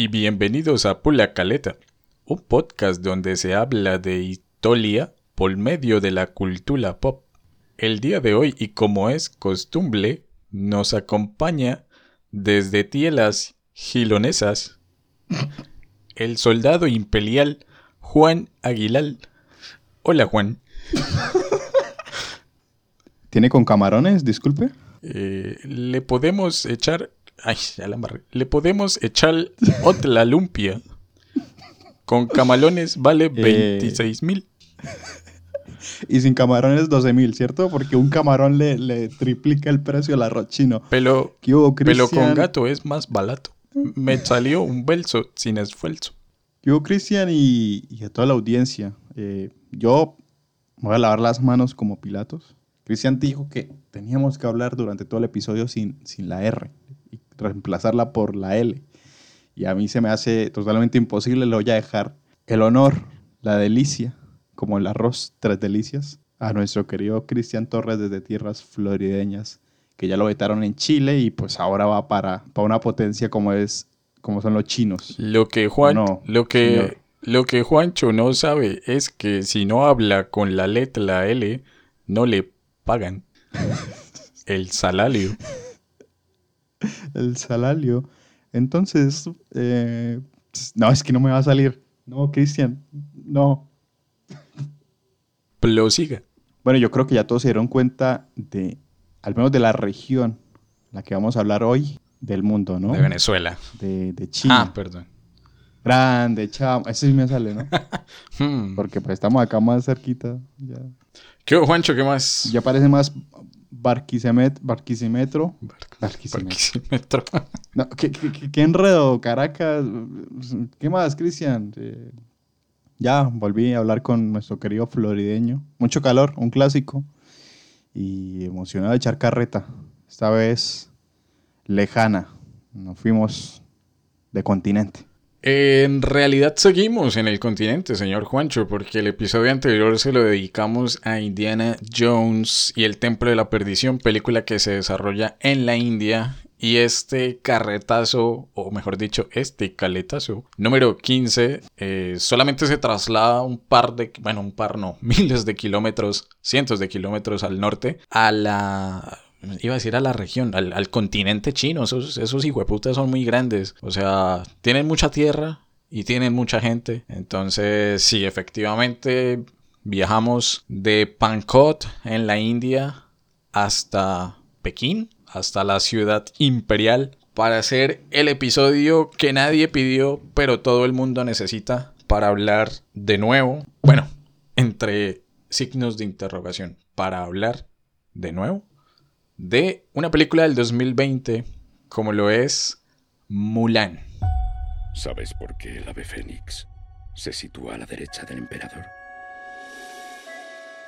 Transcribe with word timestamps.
Y 0.00 0.08
bienvenidos 0.08 0.86
a 0.86 1.02
Pula 1.02 1.34
Caleta, 1.34 1.76
un 2.24 2.38
podcast 2.38 3.02
donde 3.02 3.36
se 3.36 3.54
habla 3.54 3.98
de 3.98 4.22
historia 4.22 5.14
por 5.34 5.54
medio 5.58 6.00
de 6.00 6.10
la 6.10 6.28
cultura 6.28 7.00
pop. 7.00 7.26
El 7.76 8.00
día 8.00 8.20
de 8.20 8.32
hoy, 8.32 8.54
y 8.58 8.68
como 8.68 9.10
es 9.10 9.28
costumbre, 9.28 10.24
nos 10.50 10.94
acompaña 10.94 11.84
desde 12.30 12.82
tielas 12.82 13.56
gilonesas 13.74 14.80
el 16.14 16.38
soldado 16.38 16.86
imperial 16.86 17.66
Juan 17.98 18.48
Aguilar. 18.62 19.16
Hola 20.00 20.24
Juan. 20.24 20.62
¿Tiene 23.28 23.50
con 23.50 23.66
camarones? 23.66 24.24
Disculpe. 24.24 24.70
Eh, 25.02 25.58
le 25.64 26.00
podemos 26.00 26.64
echar. 26.64 27.10
Ay, 27.44 27.56
ya 27.76 27.88
la 27.88 27.96
embarré. 27.96 28.22
Le 28.32 28.46
podemos 28.46 29.02
echar 29.02 29.50
otra 29.82 30.24
lumpia. 30.24 30.80
Con 32.04 32.26
camalones 32.26 32.96
vale 32.96 33.28
26 33.28 34.22
mil. 34.22 34.46
Y 36.08 36.20
sin 36.20 36.34
camarones 36.34 36.88
12 36.88 37.12
mil, 37.12 37.34
¿cierto? 37.34 37.70
Porque 37.70 37.96
un 37.96 38.10
camarón 38.10 38.58
le, 38.58 38.78
le 38.78 39.08
triplica 39.08 39.70
el 39.70 39.80
precio 39.80 40.14
al 40.14 40.22
arroz 40.22 40.48
chino. 40.48 40.82
Pero, 40.90 41.36
¿Qué 41.40 41.54
hubo, 41.54 41.74
pero 41.74 42.08
con 42.08 42.34
gato 42.34 42.66
es 42.66 42.84
más 42.84 43.08
barato. 43.08 43.52
Me 43.94 44.18
salió 44.18 44.62
un 44.62 44.84
bolso 44.84 45.30
sin 45.34 45.58
esfuerzo. 45.58 46.12
¿Qué 46.62 46.70
hubo, 46.70 46.82
Cristian? 46.82 47.28
Y, 47.30 47.84
y 47.88 48.04
a 48.04 48.10
toda 48.10 48.26
la 48.26 48.34
audiencia. 48.34 48.94
Eh, 49.14 49.50
yo 49.70 50.16
voy 50.76 50.94
a 50.94 50.98
lavar 50.98 51.20
las 51.20 51.40
manos 51.40 51.74
como 51.74 52.00
Pilatos. 52.00 52.56
Cristian 52.84 53.20
dijo 53.20 53.48
que 53.48 53.70
teníamos 53.90 54.36
que 54.36 54.46
hablar 54.46 54.76
durante 54.76 55.04
todo 55.04 55.18
el 55.18 55.24
episodio 55.24 55.68
sin, 55.68 56.00
sin 56.04 56.28
la 56.28 56.42
R 56.42 56.70
reemplazarla 57.40 58.12
por 58.12 58.36
la 58.36 58.56
L. 58.56 58.82
Y 59.54 59.64
a 59.66 59.74
mí 59.74 59.88
se 59.88 60.00
me 60.00 60.08
hace 60.08 60.50
totalmente 60.50 60.98
imposible. 60.98 61.46
Le 61.46 61.54
voy 61.56 61.68
a 61.70 61.74
dejar 61.74 62.16
el 62.46 62.62
honor, 62.62 62.94
la 63.42 63.56
delicia, 63.56 64.14
como 64.54 64.78
el 64.78 64.86
arroz 64.86 65.34
tres 65.40 65.58
delicias, 65.60 66.20
a 66.38 66.52
nuestro 66.52 66.86
querido 66.86 67.26
Cristian 67.26 67.66
Torres 67.66 67.98
desde 67.98 68.20
tierras 68.20 68.62
florideñas, 68.62 69.60
que 69.96 70.08
ya 70.08 70.16
lo 70.16 70.24
vetaron 70.26 70.64
en 70.64 70.74
Chile 70.74 71.18
y 71.18 71.30
pues 71.30 71.60
ahora 71.60 71.84
va 71.86 72.08
para, 72.08 72.44
para 72.52 72.64
una 72.64 72.80
potencia 72.80 73.28
como 73.28 73.52
es 73.52 73.86
como 74.22 74.40
son 74.42 74.54
los 74.54 74.64
chinos. 74.64 75.14
Lo 75.18 75.48
que 75.48 75.68
Juan, 75.68 75.94
No, 75.96 76.22
lo 76.26 76.46
que, 76.46 76.68
señor. 76.68 76.98
lo 77.22 77.44
que 77.44 77.62
Juancho 77.62 78.12
no 78.12 78.32
sabe 78.34 78.82
es 78.86 79.08
que 79.10 79.42
si 79.42 79.64
no 79.66 79.86
habla 79.86 80.28
con 80.28 80.56
la 80.56 80.66
letra 80.66 81.26
L, 81.28 81.62
no 82.06 82.26
le 82.26 82.50
pagan 82.84 83.24
el 84.46 84.70
salario. 84.70 85.30
el 87.14 87.36
salario. 87.36 88.08
Entonces, 88.52 89.28
eh, 89.54 90.20
no, 90.74 90.90
es 90.90 91.02
que 91.02 91.12
no 91.12 91.20
me 91.20 91.30
va 91.30 91.38
a 91.38 91.42
salir. 91.42 91.84
No, 92.06 92.30
Cristian, 92.30 92.84
no. 93.14 93.70
Prosiga. 95.60 96.22
Bueno, 96.64 96.78
yo 96.78 96.90
creo 96.90 97.06
que 97.06 97.14
ya 97.14 97.26
todos 97.26 97.42
se 97.42 97.48
dieron 97.48 97.68
cuenta 97.68 98.28
de, 98.34 98.78
al 99.22 99.34
menos 99.34 99.52
de 99.52 99.60
la 99.60 99.72
región, 99.72 100.38
la 100.92 101.02
que 101.02 101.14
vamos 101.14 101.36
a 101.36 101.40
hablar 101.40 101.62
hoy, 101.62 101.98
del 102.20 102.42
mundo, 102.42 102.78
¿no? 102.78 102.92
De 102.92 103.00
Venezuela. 103.00 103.58
De, 103.78 104.12
de 104.12 104.28
China. 104.28 104.62
Ah, 104.62 104.74
perdón. 104.74 105.06
Grande, 105.82 106.50
chamo. 106.50 106.86
Ese 106.86 107.06
sí 107.06 107.12
me 107.12 107.26
sale, 107.26 107.54
¿no? 107.54 107.66
Hmm. 108.38 108.74
Porque 108.74 109.00
pues 109.00 109.14
estamos 109.14 109.42
acá 109.42 109.60
más 109.60 109.84
cerquita. 109.84 110.38
Ya, 110.56 110.76
¿Qué 111.44 111.56
Juancho? 111.56 111.94
¿Qué 111.94 112.02
más? 112.02 112.44
ya 112.50 112.60
parece 112.60 112.88
más 112.88 113.12
barquisimet, 113.70 114.58
barquisimetro. 114.62 115.54
Barquisimetro. 116.00 116.48
Barquisimetro. 116.48 117.24
No, 117.72 117.88
¿qué, 117.90 118.10
qué, 118.10 118.32
qué- 118.32 118.50
qué 118.50 118.62
enredo, 118.62 119.20
Caracas? 119.20 119.84
¿Qué 120.80 120.90
más, 120.90 121.14
Cristian? 121.14 121.72
Eh, 121.76 122.10
ya 122.98 123.22
volví 123.22 123.72
a 123.72 123.78
hablar 123.78 124.02
con 124.02 124.32
nuestro 124.32 124.58
querido 124.58 124.88
florideño. 124.88 125.62
Mucho 125.78 126.02
calor, 126.02 126.34
un 126.36 126.50
clásico. 126.50 127.04
Y 127.94 128.44
emocionado 128.44 128.90
de 128.90 128.96
echar 128.96 129.18
carreta. 129.18 129.66
Esta 130.08 130.30
vez 130.30 130.90
lejana. 131.64 132.26
Nos 132.72 132.98
fuimos 132.98 133.62
de 134.32 134.42
continente. 134.42 135.06
En 135.42 136.02
realidad 136.02 136.54
seguimos 136.56 137.16
en 137.16 137.26
el 137.26 137.40
continente, 137.40 137.94
señor 137.94 138.24
Juancho, 138.24 138.68
porque 138.68 138.98
el 138.98 139.06
episodio 139.06 139.50
anterior 139.50 139.98
se 139.98 140.12
lo 140.12 140.22
dedicamos 140.22 141.00
a 141.02 141.20
Indiana 141.20 141.76
Jones 141.96 142.74
y 142.76 142.84
el 142.84 142.98
Templo 142.98 143.30
de 143.30 143.36
la 143.36 143.48
Perdición, 143.48 143.98
película 143.98 144.44
que 144.44 144.58
se 144.58 144.72
desarrolla 144.72 145.36
en 145.40 145.64
la 145.64 145.76
India. 145.76 146.36
Y 146.58 146.76
este 146.76 147.38
carretazo, 147.38 148.50
o 148.52 148.70
mejor 148.70 148.98
dicho, 148.98 149.28
este 149.32 149.74
caletazo, 149.74 150.44
número 150.58 150.98
15, 150.98 151.62
eh, 151.78 152.16
solamente 152.18 152.66
se 152.66 152.76
traslada 152.76 153.40
un 153.40 153.56
par 153.56 153.96
de, 153.96 154.12
bueno, 154.20 154.42
un 154.42 154.52
par 154.52 154.76
no, 154.76 154.98
miles 155.00 155.46
de 155.46 155.54
kilómetros, 155.56 156.28
cientos 156.42 156.78
de 156.78 156.90
kilómetros 156.90 157.44
al 157.44 157.60
norte, 157.60 157.98
a 158.10 158.30
la 158.30 159.20
Iba 159.60 159.74
a 159.74 159.78
decir 159.78 159.96
a 159.96 160.00
la 160.00 160.12
región, 160.12 160.54
al, 160.54 160.90
continente 160.90 161.52
chino. 161.52 161.84
Esos, 161.84 162.18
esos 162.18 162.44
hijueputas 162.44 162.96
son 162.96 163.10
muy 163.10 163.24
grandes. 163.24 163.74
O 163.80 163.90
sea, 163.90 164.42
tienen 164.60 164.86
mucha 164.86 165.10
tierra 165.10 165.60
y 165.90 166.04
tienen 166.04 166.32
mucha 166.32 166.60
gente. 166.60 167.04
Entonces, 167.08 168.02
sí, 168.02 168.24
efectivamente, 168.24 169.44
viajamos 169.82 170.64
de 170.68 171.06
Pankot 171.06 171.86
en 172.04 172.26
la 172.26 172.38
India 172.38 173.06
hasta 173.52 174.36
Pekín, 174.62 175.10
hasta 175.26 175.64
la 175.64 175.80
ciudad 175.80 176.26
imperial, 176.38 177.16
para 177.34 177.58
hacer 177.58 178.02
el 178.10 178.28
episodio 178.28 179.10
que 179.10 179.32
nadie 179.32 179.68
pidió, 179.68 180.20
pero 180.34 180.60
todo 180.60 180.84
el 180.84 180.92
mundo 180.92 181.24
necesita 181.24 181.94
para 182.06 182.28
hablar 182.28 182.70
de 182.92 183.18
nuevo. 183.18 183.64
Bueno, 183.82 184.06
entre 184.56 185.22
signos 185.48 185.96
de 185.96 186.04
interrogación, 186.04 186.76
para 186.94 187.22
hablar 187.22 187.66
de 188.14 188.32
nuevo 188.32 188.62
de 189.40 189.86
una 189.94 190.10
película 190.10 190.42
del 190.42 190.54
2020 190.54 191.44
como 191.88 192.12
lo 192.12 192.30
es 192.30 192.84
Mulan. 193.28 194.00
¿Sabes 194.94 195.32
por 195.32 195.56
qué 195.56 195.78
el 195.78 195.88
ave 195.88 196.04
fénix 196.04 196.68
se 197.14 197.32
sitúa 197.32 197.74
a 197.74 197.78
la 197.78 197.86
derecha 197.86 198.24
del 198.24 198.38
emperador? 198.38 198.84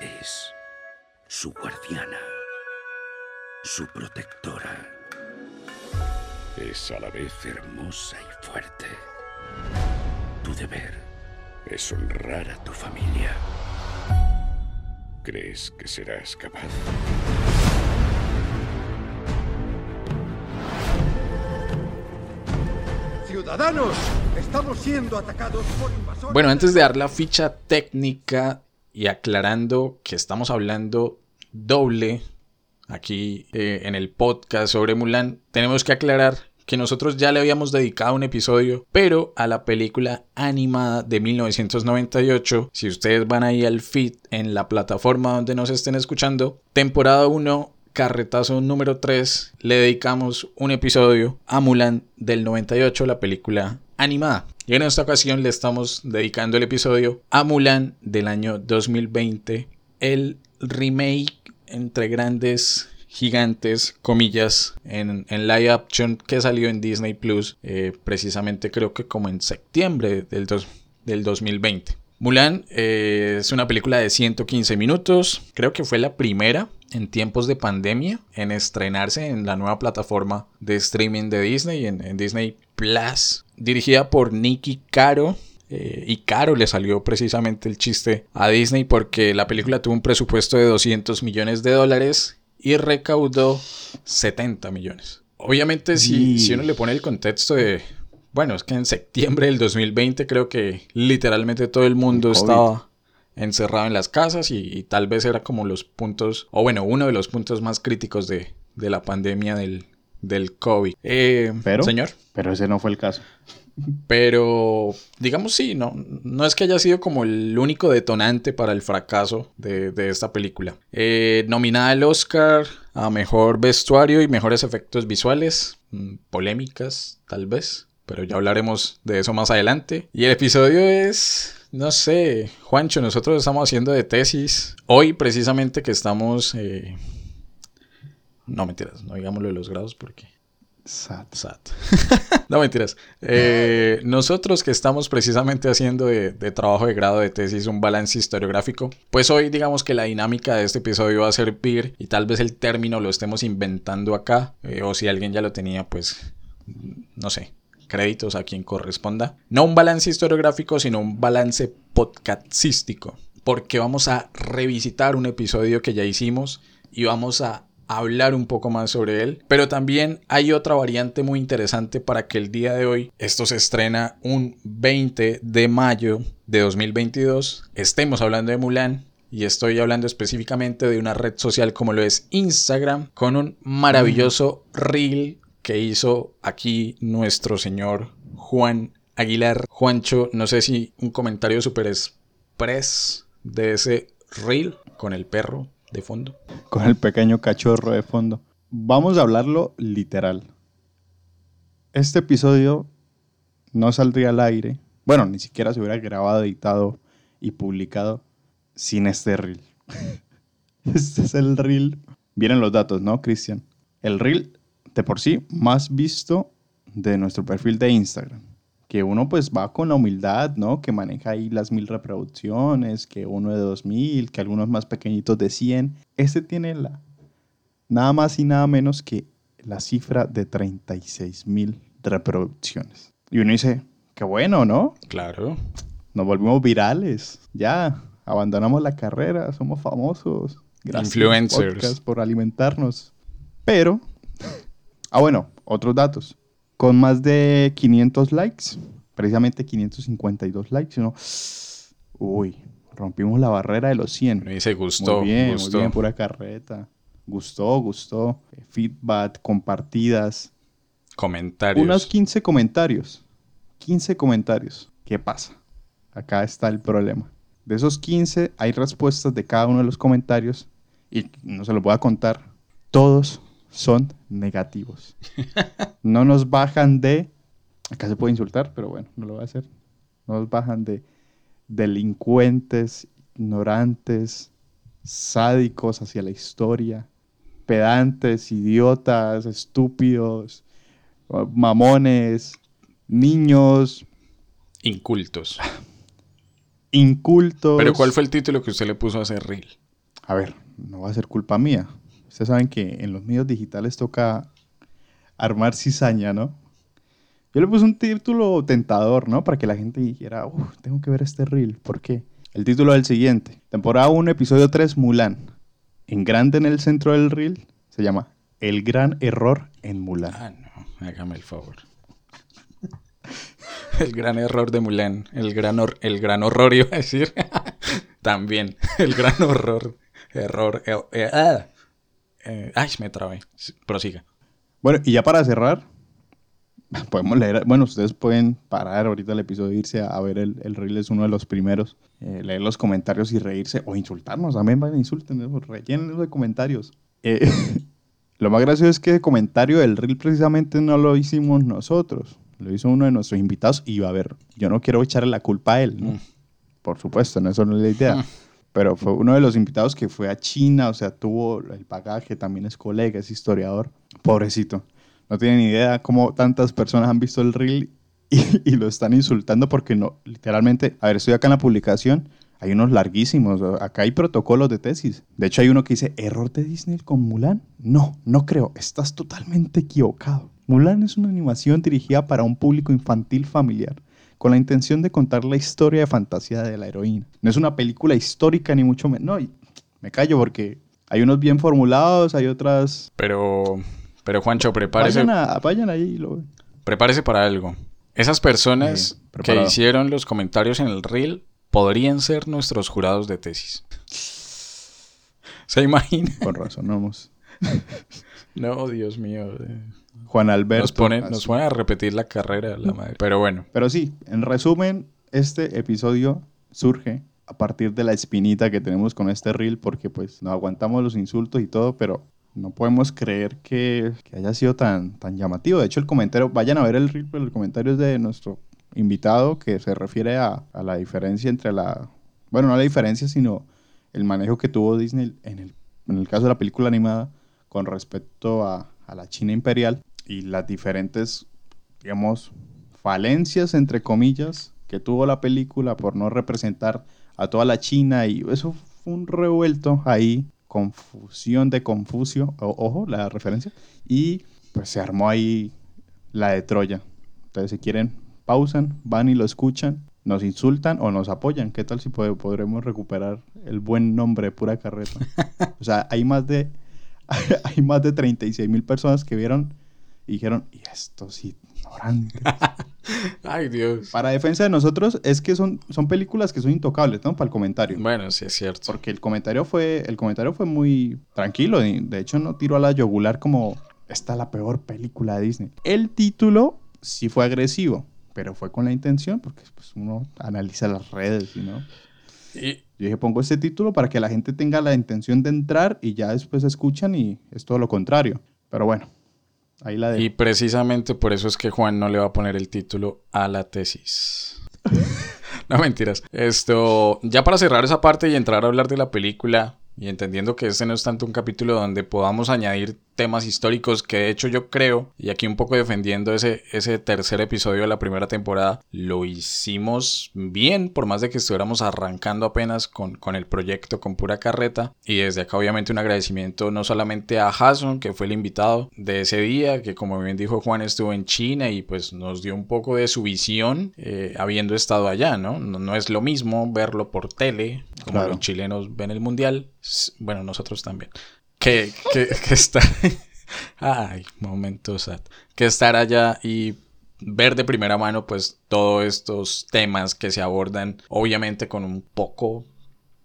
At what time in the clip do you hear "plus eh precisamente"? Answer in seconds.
67.15-68.71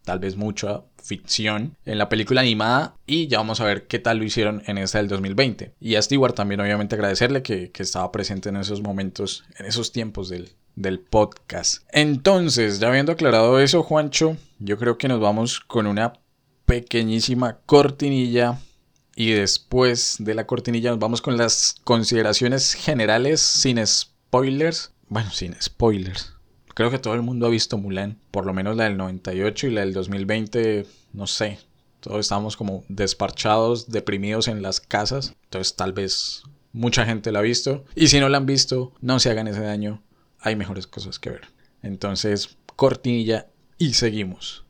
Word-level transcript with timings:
tal 0.04 0.20
vez 0.20 0.36
mucha 0.36 0.84
ficción 1.04 1.76
en 1.86 1.98
la 1.98 2.10
película 2.10 2.42
animada 2.42 2.96
y 3.06 3.28
ya 3.28 3.40
vamos 3.40 3.60
a 3.60 3.66
ver 3.66 3.88
qué 3.88 3.98
tal 3.98 4.18
lo 4.18 4.26
hicieron 4.26 4.62
en 4.68 4.78
esta 4.78 5.00
del 5.00 5.08
2020. 5.08 5.74
Y 5.80 5.96
a 5.96 6.02
Stewart 6.02 6.36
también 6.36 6.62
obviamente 6.62 6.96
agradecerle 6.96 7.42
que, 7.42 7.72
que 7.72 7.84
estaba 7.84 8.12
presente 8.12 8.50
en 8.50 8.58
esos 8.58 8.82
momentos, 8.82 9.46
en 9.58 9.66
esos 9.66 9.92
tiempos 9.92 10.30
del, 10.30 10.52
del 10.76 11.00
podcast. 11.00 11.84
Entonces, 11.92 12.80
ya 12.80 12.90
habiendo 12.90 13.14
aclarado 13.14 13.60
eso, 13.60 13.84
Juancho, 13.84 14.38
yo 14.60 14.78
creo 14.78 14.98
que 14.98 15.08
nos 15.08 15.20
vamos 15.20 15.60
con 15.60 15.88
una 15.88 16.14
pequeñísima 16.68 17.60
cortinilla 17.66 18.60
y 19.16 19.32
después 19.32 20.18
de 20.20 20.36
la 20.36 20.46
cortinilla 20.46 20.92
nos 20.92 21.00
vamos 21.00 21.22
con 21.22 21.38
las 21.38 21.78
consideraciones 21.84 22.74
generales 22.74 23.40
sin 23.40 23.84
spoilers. 23.88 24.92
Bueno, 25.08 25.32
sin 25.32 25.56
spoilers. 25.60 26.34
Creo 26.76 26.92
que 26.92 27.00
todo 27.00 27.16
el 27.16 27.24
mundo 27.24 27.48
ha 27.48 27.50
visto 27.50 27.78
Mulan, 27.80 28.20
por 28.30 28.46
lo 28.46 28.54
menos 28.54 28.76
la 28.76 28.84
del 28.84 28.98
98 28.98 29.68
y 29.68 29.72
la 29.72 29.82
del 29.82 29.94
2020, 29.94 30.86
no 31.14 31.26
sé. 31.26 31.58
Todos 32.02 32.20
estamos 32.20 32.58
como 32.58 32.84
desparchados, 32.90 33.90
deprimidos 33.90 34.48
en 34.48 34.62
las 34.62 34.82
casas. 34.82 35.34
Entonces 35.46 35.76
tal 35.76 35.94
vez 35.94 36.44
mucha 36.74 37.06
gente 37.06 37.32
la 37.32 37.40
ha 37.40 37.44
visto. 37.44 37.86
Y 37.96 38.10
si 38.10 38.20
no 38.20 38.30
la 38.30 38.38
han 38.38 38.46
visto, 38.46 38.92
no 39.02 39.20
se 39.20 39.32
hagan 39.32 39.48
ese 39.48 39.62
daño. 39.62 40.04
Hay 40.42 40.56
mejores 40.58 40.86
cosas 40.86 41.18
que 41.18 41.32
ver. 41.32 41.48
Entonces, 41.82 42.58
cortinilla 42.76 43.48
y 43.78 43.94
seguimos. 43.94 44.67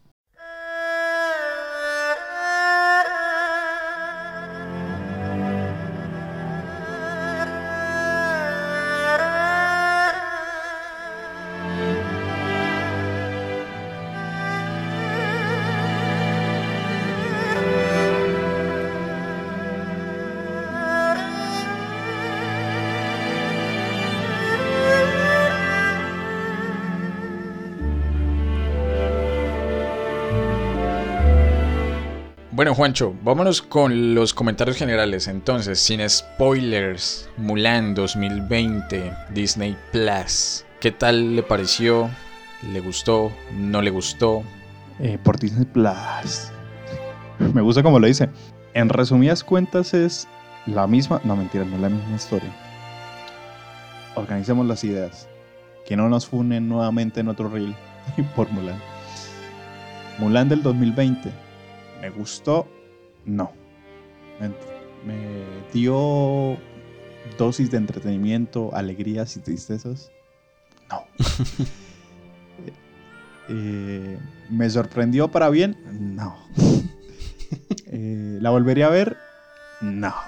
Bueno, 32.58 32.74
Juancho, 32.74 33.14
vámonos 33.22 33.62
con 33.62 34.16
los 34.16 34.34
comentarios 34.34 34.78
generales. 34.78 35.28
Entonces, 35.28 35.80
sin 35.80 36.02
spoilers, 36.10 37.30
Mulan 37.38 37.94
2020, 37.94 39.14
Disney 39.30 39.78
Plus. 39.92 40.66
¿Qué 40.80 40.92
tal 40.92 41.36
le 41.36 41.44
pareció? 41.44 42.10
¿Le 42.74 42.80
gustó? 42.80 43.32
¿No 43.54 43.84
le 43.84 43.92
gustó? 43.92 44.42
Eh, 44.98 45.20
por 45.24 45.38
Disney 45.38 45.66
Plus. 45.66 46.52
Me 47.54 47.62
gusta 47.62 47.84
como 47.84 48.00
lo 48.00 48.08
dice. 48.08 48.28
En 48.74 48.90
resumidas 48.90 49.44
cuentas 49.44 49.94
es 49.94 50.28
la 50.66 50.88
misma... 50.88 51.22
No, 51.26 51.36
mentira, 51.36 51.64
no 51.64 51.76
es 51.76 51.82
la 51.84 51.90
misma 51.90 52.16
historia. 52.16 52.50
Organicemos 54.16 54.66
las 54.66 54.84
ideas. 54.84 55.30
Que 55.86 55.96
no 55.96 56.10
nos 56.10 56.26
funen 56.26 56.68
nuevamente 56.68 57.20
en 57.20 57.28
otro 57.28 57.50
reel 57.50 57.76
por 58.36 58.50
Mulan. 58.50 58.82
Mulan 60.18 60.50
del 60.50 60.64
2020. 60.64 61.46
¿Me 62.02 62.10
gustó? 62.10 62.68
No. 63.26 63.52
Me, 64.40 64.50
me 65.06 65.44
dio 65.74 66.58
dosis 67.38 67.72
de 67.72 67.78
entretenimiento, 67.78 68.74
alegrías 68.76 69.36
y 69.38 69.42
tristezas. 69.42 70.12
No. 70.90 71.04
Eh, 73.50 74.20
¿Me 74.50 74.70
sorprendió 74.70 75.30
para 75.30 75.50
bien? 75.50 75.78
No. 76.16 76.36
Eh, 77.86 78.40
¿La 78.42 78.50
volvería 78.50 78.88
a 78.88 78.90
ver? 78.90 79.16
No. 79.82 80.14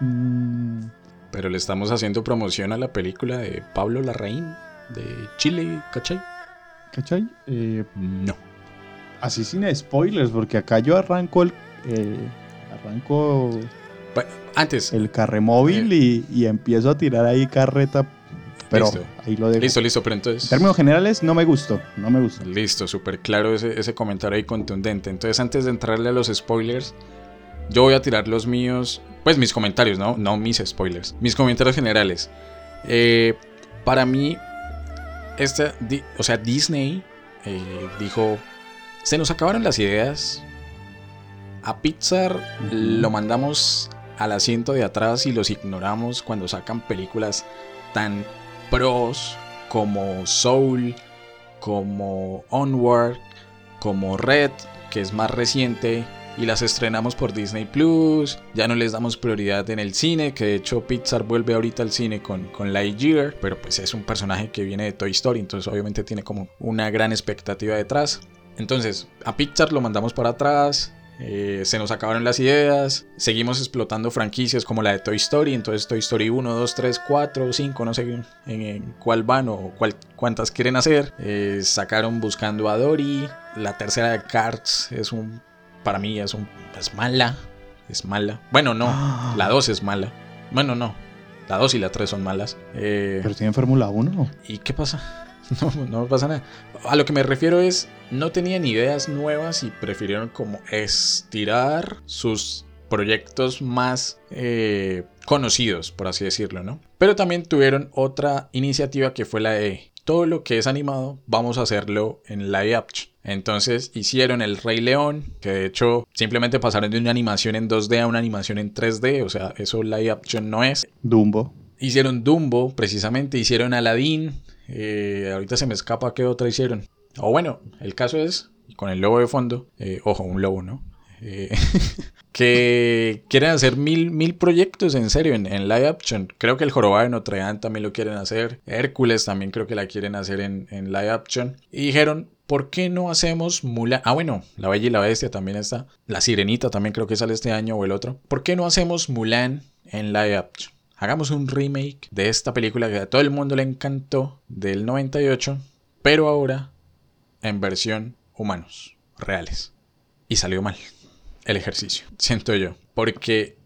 Mm, 0.00 0.86
Pero 1.30 1.48
le 1.48 1.56
estamos 1.56 1.92
haciendo 1.92 2.24
promoción 2.24 2.72
a 2.72 2.76
la 2.76 2.92
película 2.92 3.38
de 3.38 3.62
Pablo 3.74 4.02
Larraín 4.02 4.44
de 4.92 5.04
Chile, 5.38 5.80
¿cachai? 5.92 6.20
¿Cachai? 6.92 7.26
Eh, 7.46 7.84
No. 7.94 8.34
Así 9.20 9.44
sin 9.44 9.74
spoilers, 9.74 10.30
porque 10.30 10.56
acá 10.58 10.78
yo 10.78 10.96
arranco 10.96 11.42
el, 11.42 11.52
eh, 11.86 12.16
arranco 12.72 13.58
antes, 14.54 14.92
el 14.92 15.10
carremóvil 15.10 15.92
y, 15.92 16.24
y 16.32 16.46
empiezo 16.46 16.90
a 16.90 16.98
tirar 16.98 17.26
ahí 17.26 17.46
carreta 17.46 18.06
pero 18.70 18.86
Listo. 18.86 19.04
ahí 19.24 19.36
lo 19.36 19.48
dejo. 19.50 19.60
Listo, 19.60 19.80
listo, 19.80 20.02
pero 20.02 20.14
En 20.14 20.18
entonces... 20.18 20.48
términos 20.50 20.76
generales, 20.76 21.22
no 21.22 21.34
me 21.34 21.44
gustó. 21.44 21.80
No 21.96 22.10
me 22.10 22.20
gustó. 22.20 22.44
Listo, 22.44 22.88
súper 22.88 23.20
claro 23.20 23.54
ese, 23.54 23.78
ese 23.78 23.94
comentario 23.94 24.36
ahí 24.36 24.44
contundente. 24.44 25.10
Entonces, 25.10 25.38
antes 25.38 25.64
de 25.64 25.70
entrarle 25.70 26.08
a 26.08 26.12
los 26.12 26.26
spoilers, 26.26 26.94
yo 27.70 27.82
voy 27.82 27.94
a 27.94 28.02
tirar 28.02 28.26
los 28.26 28.46
míos, 28.46 29.00
pues 29.22 29.38
mis 29.38 29.52
comentarios, 29.52 29.98
¿no? 29.98 30.16
No 30.16 30.36
mis 30.36 30.62
spoilers, 30.64 31.14
mis 31.20 31.36
comentarios 31.36 31.76
generales. 31.76 32.30
Eh, 32.88 33.34
para 33.84 34.06
mí, 34.06 34.36
esta, 35.38 35.74
o 36.18 36.22
sea, 36.22 36.36
Disney 36.36 37.02
eh, 37.44 37.60
dijo, 38.00 38.38
se 39.04 39.18
nos 39.18 39.30
acabaron 39.30 39.62
las 39.62 39.78
ideas. 39.78 40.42
A 41.62 41.80
Pixar 41.80 42.58
lo 42.72 43.10
mandamos 43.10 43.90
al 44.18 44.32
asiento 44.32 44.72
de 44.72 44.82
atrás 44.82 45.26
y 45.26 45.32
los 45.32 45.50
ignoramos 45.50 46.22
cuando 46.22 46.48
sacan 46.48 46.80
películas 46.80 47.44
tan 47.92 48.24
pros 48.70 49.36
como 49.68 50.26
Soul, 50.26 50.94
como 51.60 52.44
Onward, 52.50 53.16
como 53.78 54.16
Red, 54.16 54.50
que 54.90 55.00
es 55.00 55.12
más 55.12 55.30
reciente, 55.30 56.04
y 56.36 56.46
las 56.46 56.62
estrenamos 56.62 57.14
por 57.14 57.32
Disney 57.32 57.64
Plus. 57.66 58.38
Ya 58.54 58.68
no 58.68 58.74
les 58.74 58.92
damos 58.92 59.16
prioridad 59.16 59.68
en 59.70 59.78
el 59.78 59.94
cine, 59.94 60.32
que 60.32 60.46
de 60.46 60.54
hecho 60.56 60.86
Pixar 60.86 61.24
vuelve 61.24 61.54
ahorita 61.54 61.82
al 61.82 61.92
cine 61.92 62.22
con, 62.22 62.44
con 62.48 62.72
Lightyear, 62.72 63.34
pero 63.40 63.60
pues 63.60 63.78
es 63.78 63.94
un 63.94 64.04
personaje 64.04 64.50
que 64.50 64.64
viene 64.64 64.84
de 64.84 64.92
Toy 64.92 65.10
Story, 65.10 65.40
entonces 65.40 65.70
obviamente 65.70 66.04
tiene 66.04 66.22
como 66.22 66.48
una 66.58 66.90
gran 66.90 67.12
expectativa 67.12 67.76
detrás. 67.76 68.20
Entonces, 68.58 69.08
a 69.24 69.36
Pixar 69.36 69.72
lo 69.72 69.80
mandamos 69.80 70.12
para 70.12 70.30
atrás. 70.30 70.92
eh, 71.20 71.62
se 71.64 71.78
nos 71.78 71.92
acabaron 71.92 72.24
las 72.24 72.40
ideas. 72.40 73.06
Seguimos 73.16 73.58
explotando 73.60 74.10
franquicias 74.10 74.64
como 74.64 74.82
la 74.82 74.90
de 74.92 74.98
Toy 74.98 75.14
Story. 75.16 75.54
Entonces, 75.54 75.86
Toy 75.86 76.00
Story 76.00 76.28
1, 76.28 76.52
2, 76.54 76.74
3, 76.74 77.00
4, 77.06 77.52
5, 77.52 77.84
no 77.84 77.94
sé 77.94 78.02
en, 78.02 78.24
en 78.46 78.94
cuál 78.98 79.22
van 79.22 79.48
o 79.48 79.72
cuál- 79.78 79.94
cuántas 80.16 80.50
quieren 80.50 80.74
hacer. 80.74 81.12
Eh, 81.20 81.60
sacaron 81.62 82.20
Buscando 82.20 82.68
a 82.68 82.76
Dory. 82.76 83.28
La 83.56 83.78
tercera 83.78 84.10
de 84.10 84.22
Cars 84.24 84.90
es 84.90 85.12
un. 85.12 85.40
Para 85.84 86.00
mí 86.00 86.18
es 86.18 86.34
un. 86.34 86.48
Es 86.78 86.92
mala. 86.94 87.36
Es 87.88 88.04
mala. 88.04 88.40
Bueno, 88.50 88.74
no. 88.74 88.86
Ah. 88.88 89.34
La 89.36 89.48
2 89.48 89.68
es 89.68 89.82
mala. 89.84 90.10
Bueno, 90.50 90.74
no. 90.74 90.94
La 91.48 91.58
2 91.58 91.74
y 91.74 91.78
la 91.78 91.90
3 91.90 92.10
son 92.10 92.22
malas. 92.24 92.56
Eh, 92.74 93.20
Pero 93.22 93.34
tiene 93.36 93.52
Fórmula 93.52 93.88
1. 93.88 94.28
¿Y 94.48 94.58
qué 94.58 94.72
pasa? 94.72 95.23
No, 95.60 95.86
no 95.86 96.06
pasa 96.06 96.28
nada. 96.28 96.42
A 96.84 96.96
lo 96.96 97.04
que 97.04 97.12
me 97.12 97.22
refiero 97.22 97.60
es, 97.60 97.88
no 98.10 98.32
tenían 98.32 98.66
ideas 98.66 99.08
nuevas 99.08 99.62
y 99.62 99.70
prefirieron 99.70 100.28
como 100.28 100.60
estirar 100.70 101.98
sus 102.06 102.64
proyectos 102.88 103.62
más 103.62 104.20
eh, 104.30 105.04
conocidos, 105.24 105.90
por 105.90 106.08
así 106.08 106.24
decirlo, 106.24 106.62
¿no? 106.62 106.80
Pero 106.98 107.16
también 107.16 107.42
tuvieron 107.42 107.90
otra 107.92 108.48
iniciativa 108.52 109.14
que 109.14 109.24
fue 109.24 109.40
la 109.40 109.52
de 109.52 109.90
todo 110.04 110.26
lo 110.26 110.44
que 110.44 110.58
es 110.58 110.66
animado, 110.66 111.18
vamos 111.26 111.58
a 111.58 111.62
hacerlo 111.62 112.22
en 112.26 112.52
live 112.52 112.76
action. 112.76 113.10
Entonces 113.24 113.90
hicieron 113.94 114.42
El 114.42 114.58
Rey 114.58 114.80
León, 114.80 115.24
que 115.40 115.50
de 115.50 115.66
hecho 115.66 116.06
simplemente 116.12 116.60
pasaron 116.60 116.90
de 116.90 116.98
una 116.98 117.10
animación 117.10 117.56
en 117.56 117.68
2D 117.68 118.00
a 118.00 118.06
una 118.06 118.18
animación 118.18 118.58
en 118.58 118.74
3D, 118.74 119.24
o 119.24 119.30
sea, 119.30 119.54
eso 119.56 119.82
live 119.82 120.10
action 120.10 120.50
no 120.50 120.62
es. 120.62 120.86
Dumbo. 121.02 121.54
Hicieron 121.80 122.22
Dumbo, 122.22 122.76
precisamente, 122.76 123.38
hicieron 123.38 123.72
Aladdin. 123.74 124.34
Eh, 124.68 125.30
ahorita 125.32 125.56
se 125.56 125.66
me 125.66 125.74
escapa 125.74 126.14
qué 126.14 126.24
otra 126.24 126.48
hicieron. 126.48 126.88
O 127.18 127.30
bueno, 127.30 127.60
el 127.80 127.94
caso 127.94 128.18
es, 128.18 128.50
con 128.76 128.90
el 128.90 129.00
lobo 129.00 129.20
de 129.20 129.26
fondo, 129.26 129.68
eh, 129.78 130.00
ojo, 130.04 130.24
un 130.24 130.42
lobo, 130.42 130.62
¿no? 130.62 130.82
Eh, 131.20 131.48
que 132.32 133.24
quieren 133.28 133.50
hacer 133.50 133.76
mil, 133.76 134.10
mil 134.10 134.34
proyectos 134.34 134.94
en 134.94 135.08
serio 135.10 135.34
en, 135.34 135.68
live 135.68 135.88
action. 135.88 136.28
Creo 136.38 136.56
que 136.56 136.64
el 136.64 136.70
Jorobado 136.70 137.04
de 137.04 137.10
Notre 137.10 137.38
Dame 137.38 137.60
también 137.60 137.82
lo 137.82 137.92
quieren 137.92 138.14
hacer. 138.14 138.60
Hércules 138.66 139.24
también 139.24 139.50
creo 139.50 139.66
que 139.66 139.74
la 139.74 139.86
quieren 139.86 140.16
hacer 140.16 140.40
en, 140.40 140.66
en 140.70 140.92
live 140.92 141.10
action. 141.10 141.56
Y 141.70 141.86
dijeron, 141.86 142.30
¿por 142.46 142.70
qué 142.70 142.90
no 142.90 143.10
hacemos 143.10 143.64
Mulan? 143.64 144.02
Ah, 144.04 144.12
bueno, 144.12 144.42
La 144.56 144.68
Bella 144.68 144.86
y 144.86 144.90
la 144.90 145.00
Bestia 145.00 145.30
también 145.30 145.56
está. 145.56 145.86
La 146.06 146.20
Sirenita 146.20 146.70
también 146.70 146.92
creo 146.92 147.06
que 147.06 147.16
sale 147.16 147.34
este 147.34 147.52
año 147.52 147.76
o 147.76 147.84
el 147.84 147.92
otro. 147.92 148.20
¿Por 148.28 148.42
qué 148.42 148.56
no 148.56 148.66
hacemos 148.66 149.08
Mulan 149.08 149.62
en 149.86 150.12
live 150.12 150.36
action? 150.36 150.73
Hagamos 150.96 151.30
un 151.30 151.48
remake 151.48 152.08
de 152.10 152.28
esta 152.28 152.54
película 152.54 152.88
que 152.88 152.98
a 152.98 153.06
todo 153.06 153.20
el 153.20 153.30
mundo 153.30 153.56
le 153.56 153.62
encantó 153.62 154.40
del 154.48 154.86
98, 154.86 155.58
pero 156.02 156.28
ahora 156.28 156.70
en 157.42 157.60
versión 157.60 158.16
humanos, 158.36 158.96
reales. 159.18 159.72
Y 160.28 160.36
salió 160.36 160.62
mal 160.62 160.76
el 161.44 161.56
ejercicio, 161.56 162.06
siento 162.18 162.54
yo. 162.54 162.74
Porque 162.94 163.58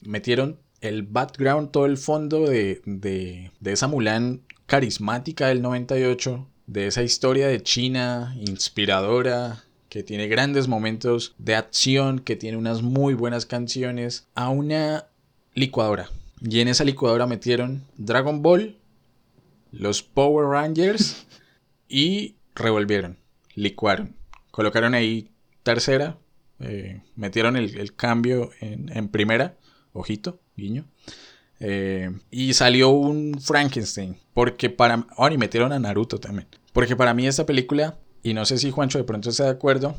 metieron 0.00 0.58
el 0.80 1.02
background, 1.02 1.70
todo 1.70 1.86
el 1.86 1.96
fondo 1.96 2.46
de, 2.46 2.82
de, 2.84 3.50
de 3.58 3.72
esa 3.72 3.88
Mulan 3.88 4.42
carismática 4.66 5.48
del 5.48 5.62
98, 5.62 6.46
de 6.66 6.86
esa 6.88 7.02
historia 7.02 7.48
de 7.48 7.62
China 7.62 8.36
inspiradora, 8.38 9.64
que 9.88 10.02
tiene 10.02 10.28
grandes 10.28 10.68
momentos 10.68 11.34
de 11.38 11.54
acción, 11.54 12.18
que 12.18 12.36
tiene 12.36 12.56
unas 12.56 12.82
muy 12.82 13.14
buenas 13.14 13.46
canciones, 13.46 14.26
a 14.34 14.50
una 14.50 15.06
licuadora. 15.54 16.10
Y 16.40 16.60
en 16.60 16.68
esa 16.68 16.84
licuadora 16.84 17.26
metieron 17.26 17.84
Dragon 17.96 18.42
Ball, 18.42 18.76
los 19.72 20.02
Power 20.02 20.46
Rangers 20.48 21.26
y 21.88 22.36
revolvieron, 22.54 23.18
licuaron. 23.54 24.16
Colocaron 24.50 24.94
ahí 24.94 25.30
tercera, 25.62 26.18
eh, 26.60 27.02
metieron 27.14 27.56
el, 27.56 27.94
cambio 27.94 28.50
en, 28.60 28.90
en 28.96 29.08
primera, 29.08 29.56
ojito, 29.92 30.40
guiño. 30.56 30.84
eh, 31.60 32.10
y 32.30 32.52
salió 32.54 32.90
un 32.90 33.38
Frankenstein. 33.40 34.16
Porque 34.34 34.68
para. 34.70 35.06
Oh, 35.16 35.28
y 35.28 35.38
metieron 35.38 35.72
a 35.72 35.78
Naruto 35.78 36.18
también. 36.20 36.48
Porque 36.72 36.96
para 36.96 37.14
mí 37.14 37.26
esta 37.26 37.46
película, 37.46 37.98
y 38.22 38.34
no 38.34 38.44
sé 38.44 38.58
si 38.58 38.70
Juancho 38.70 38.98
de 38.98 39.04
pronto 39.04 39.30
está 39.30 39.44
de 39.44 39.50
acuerdo, 39.50 39.96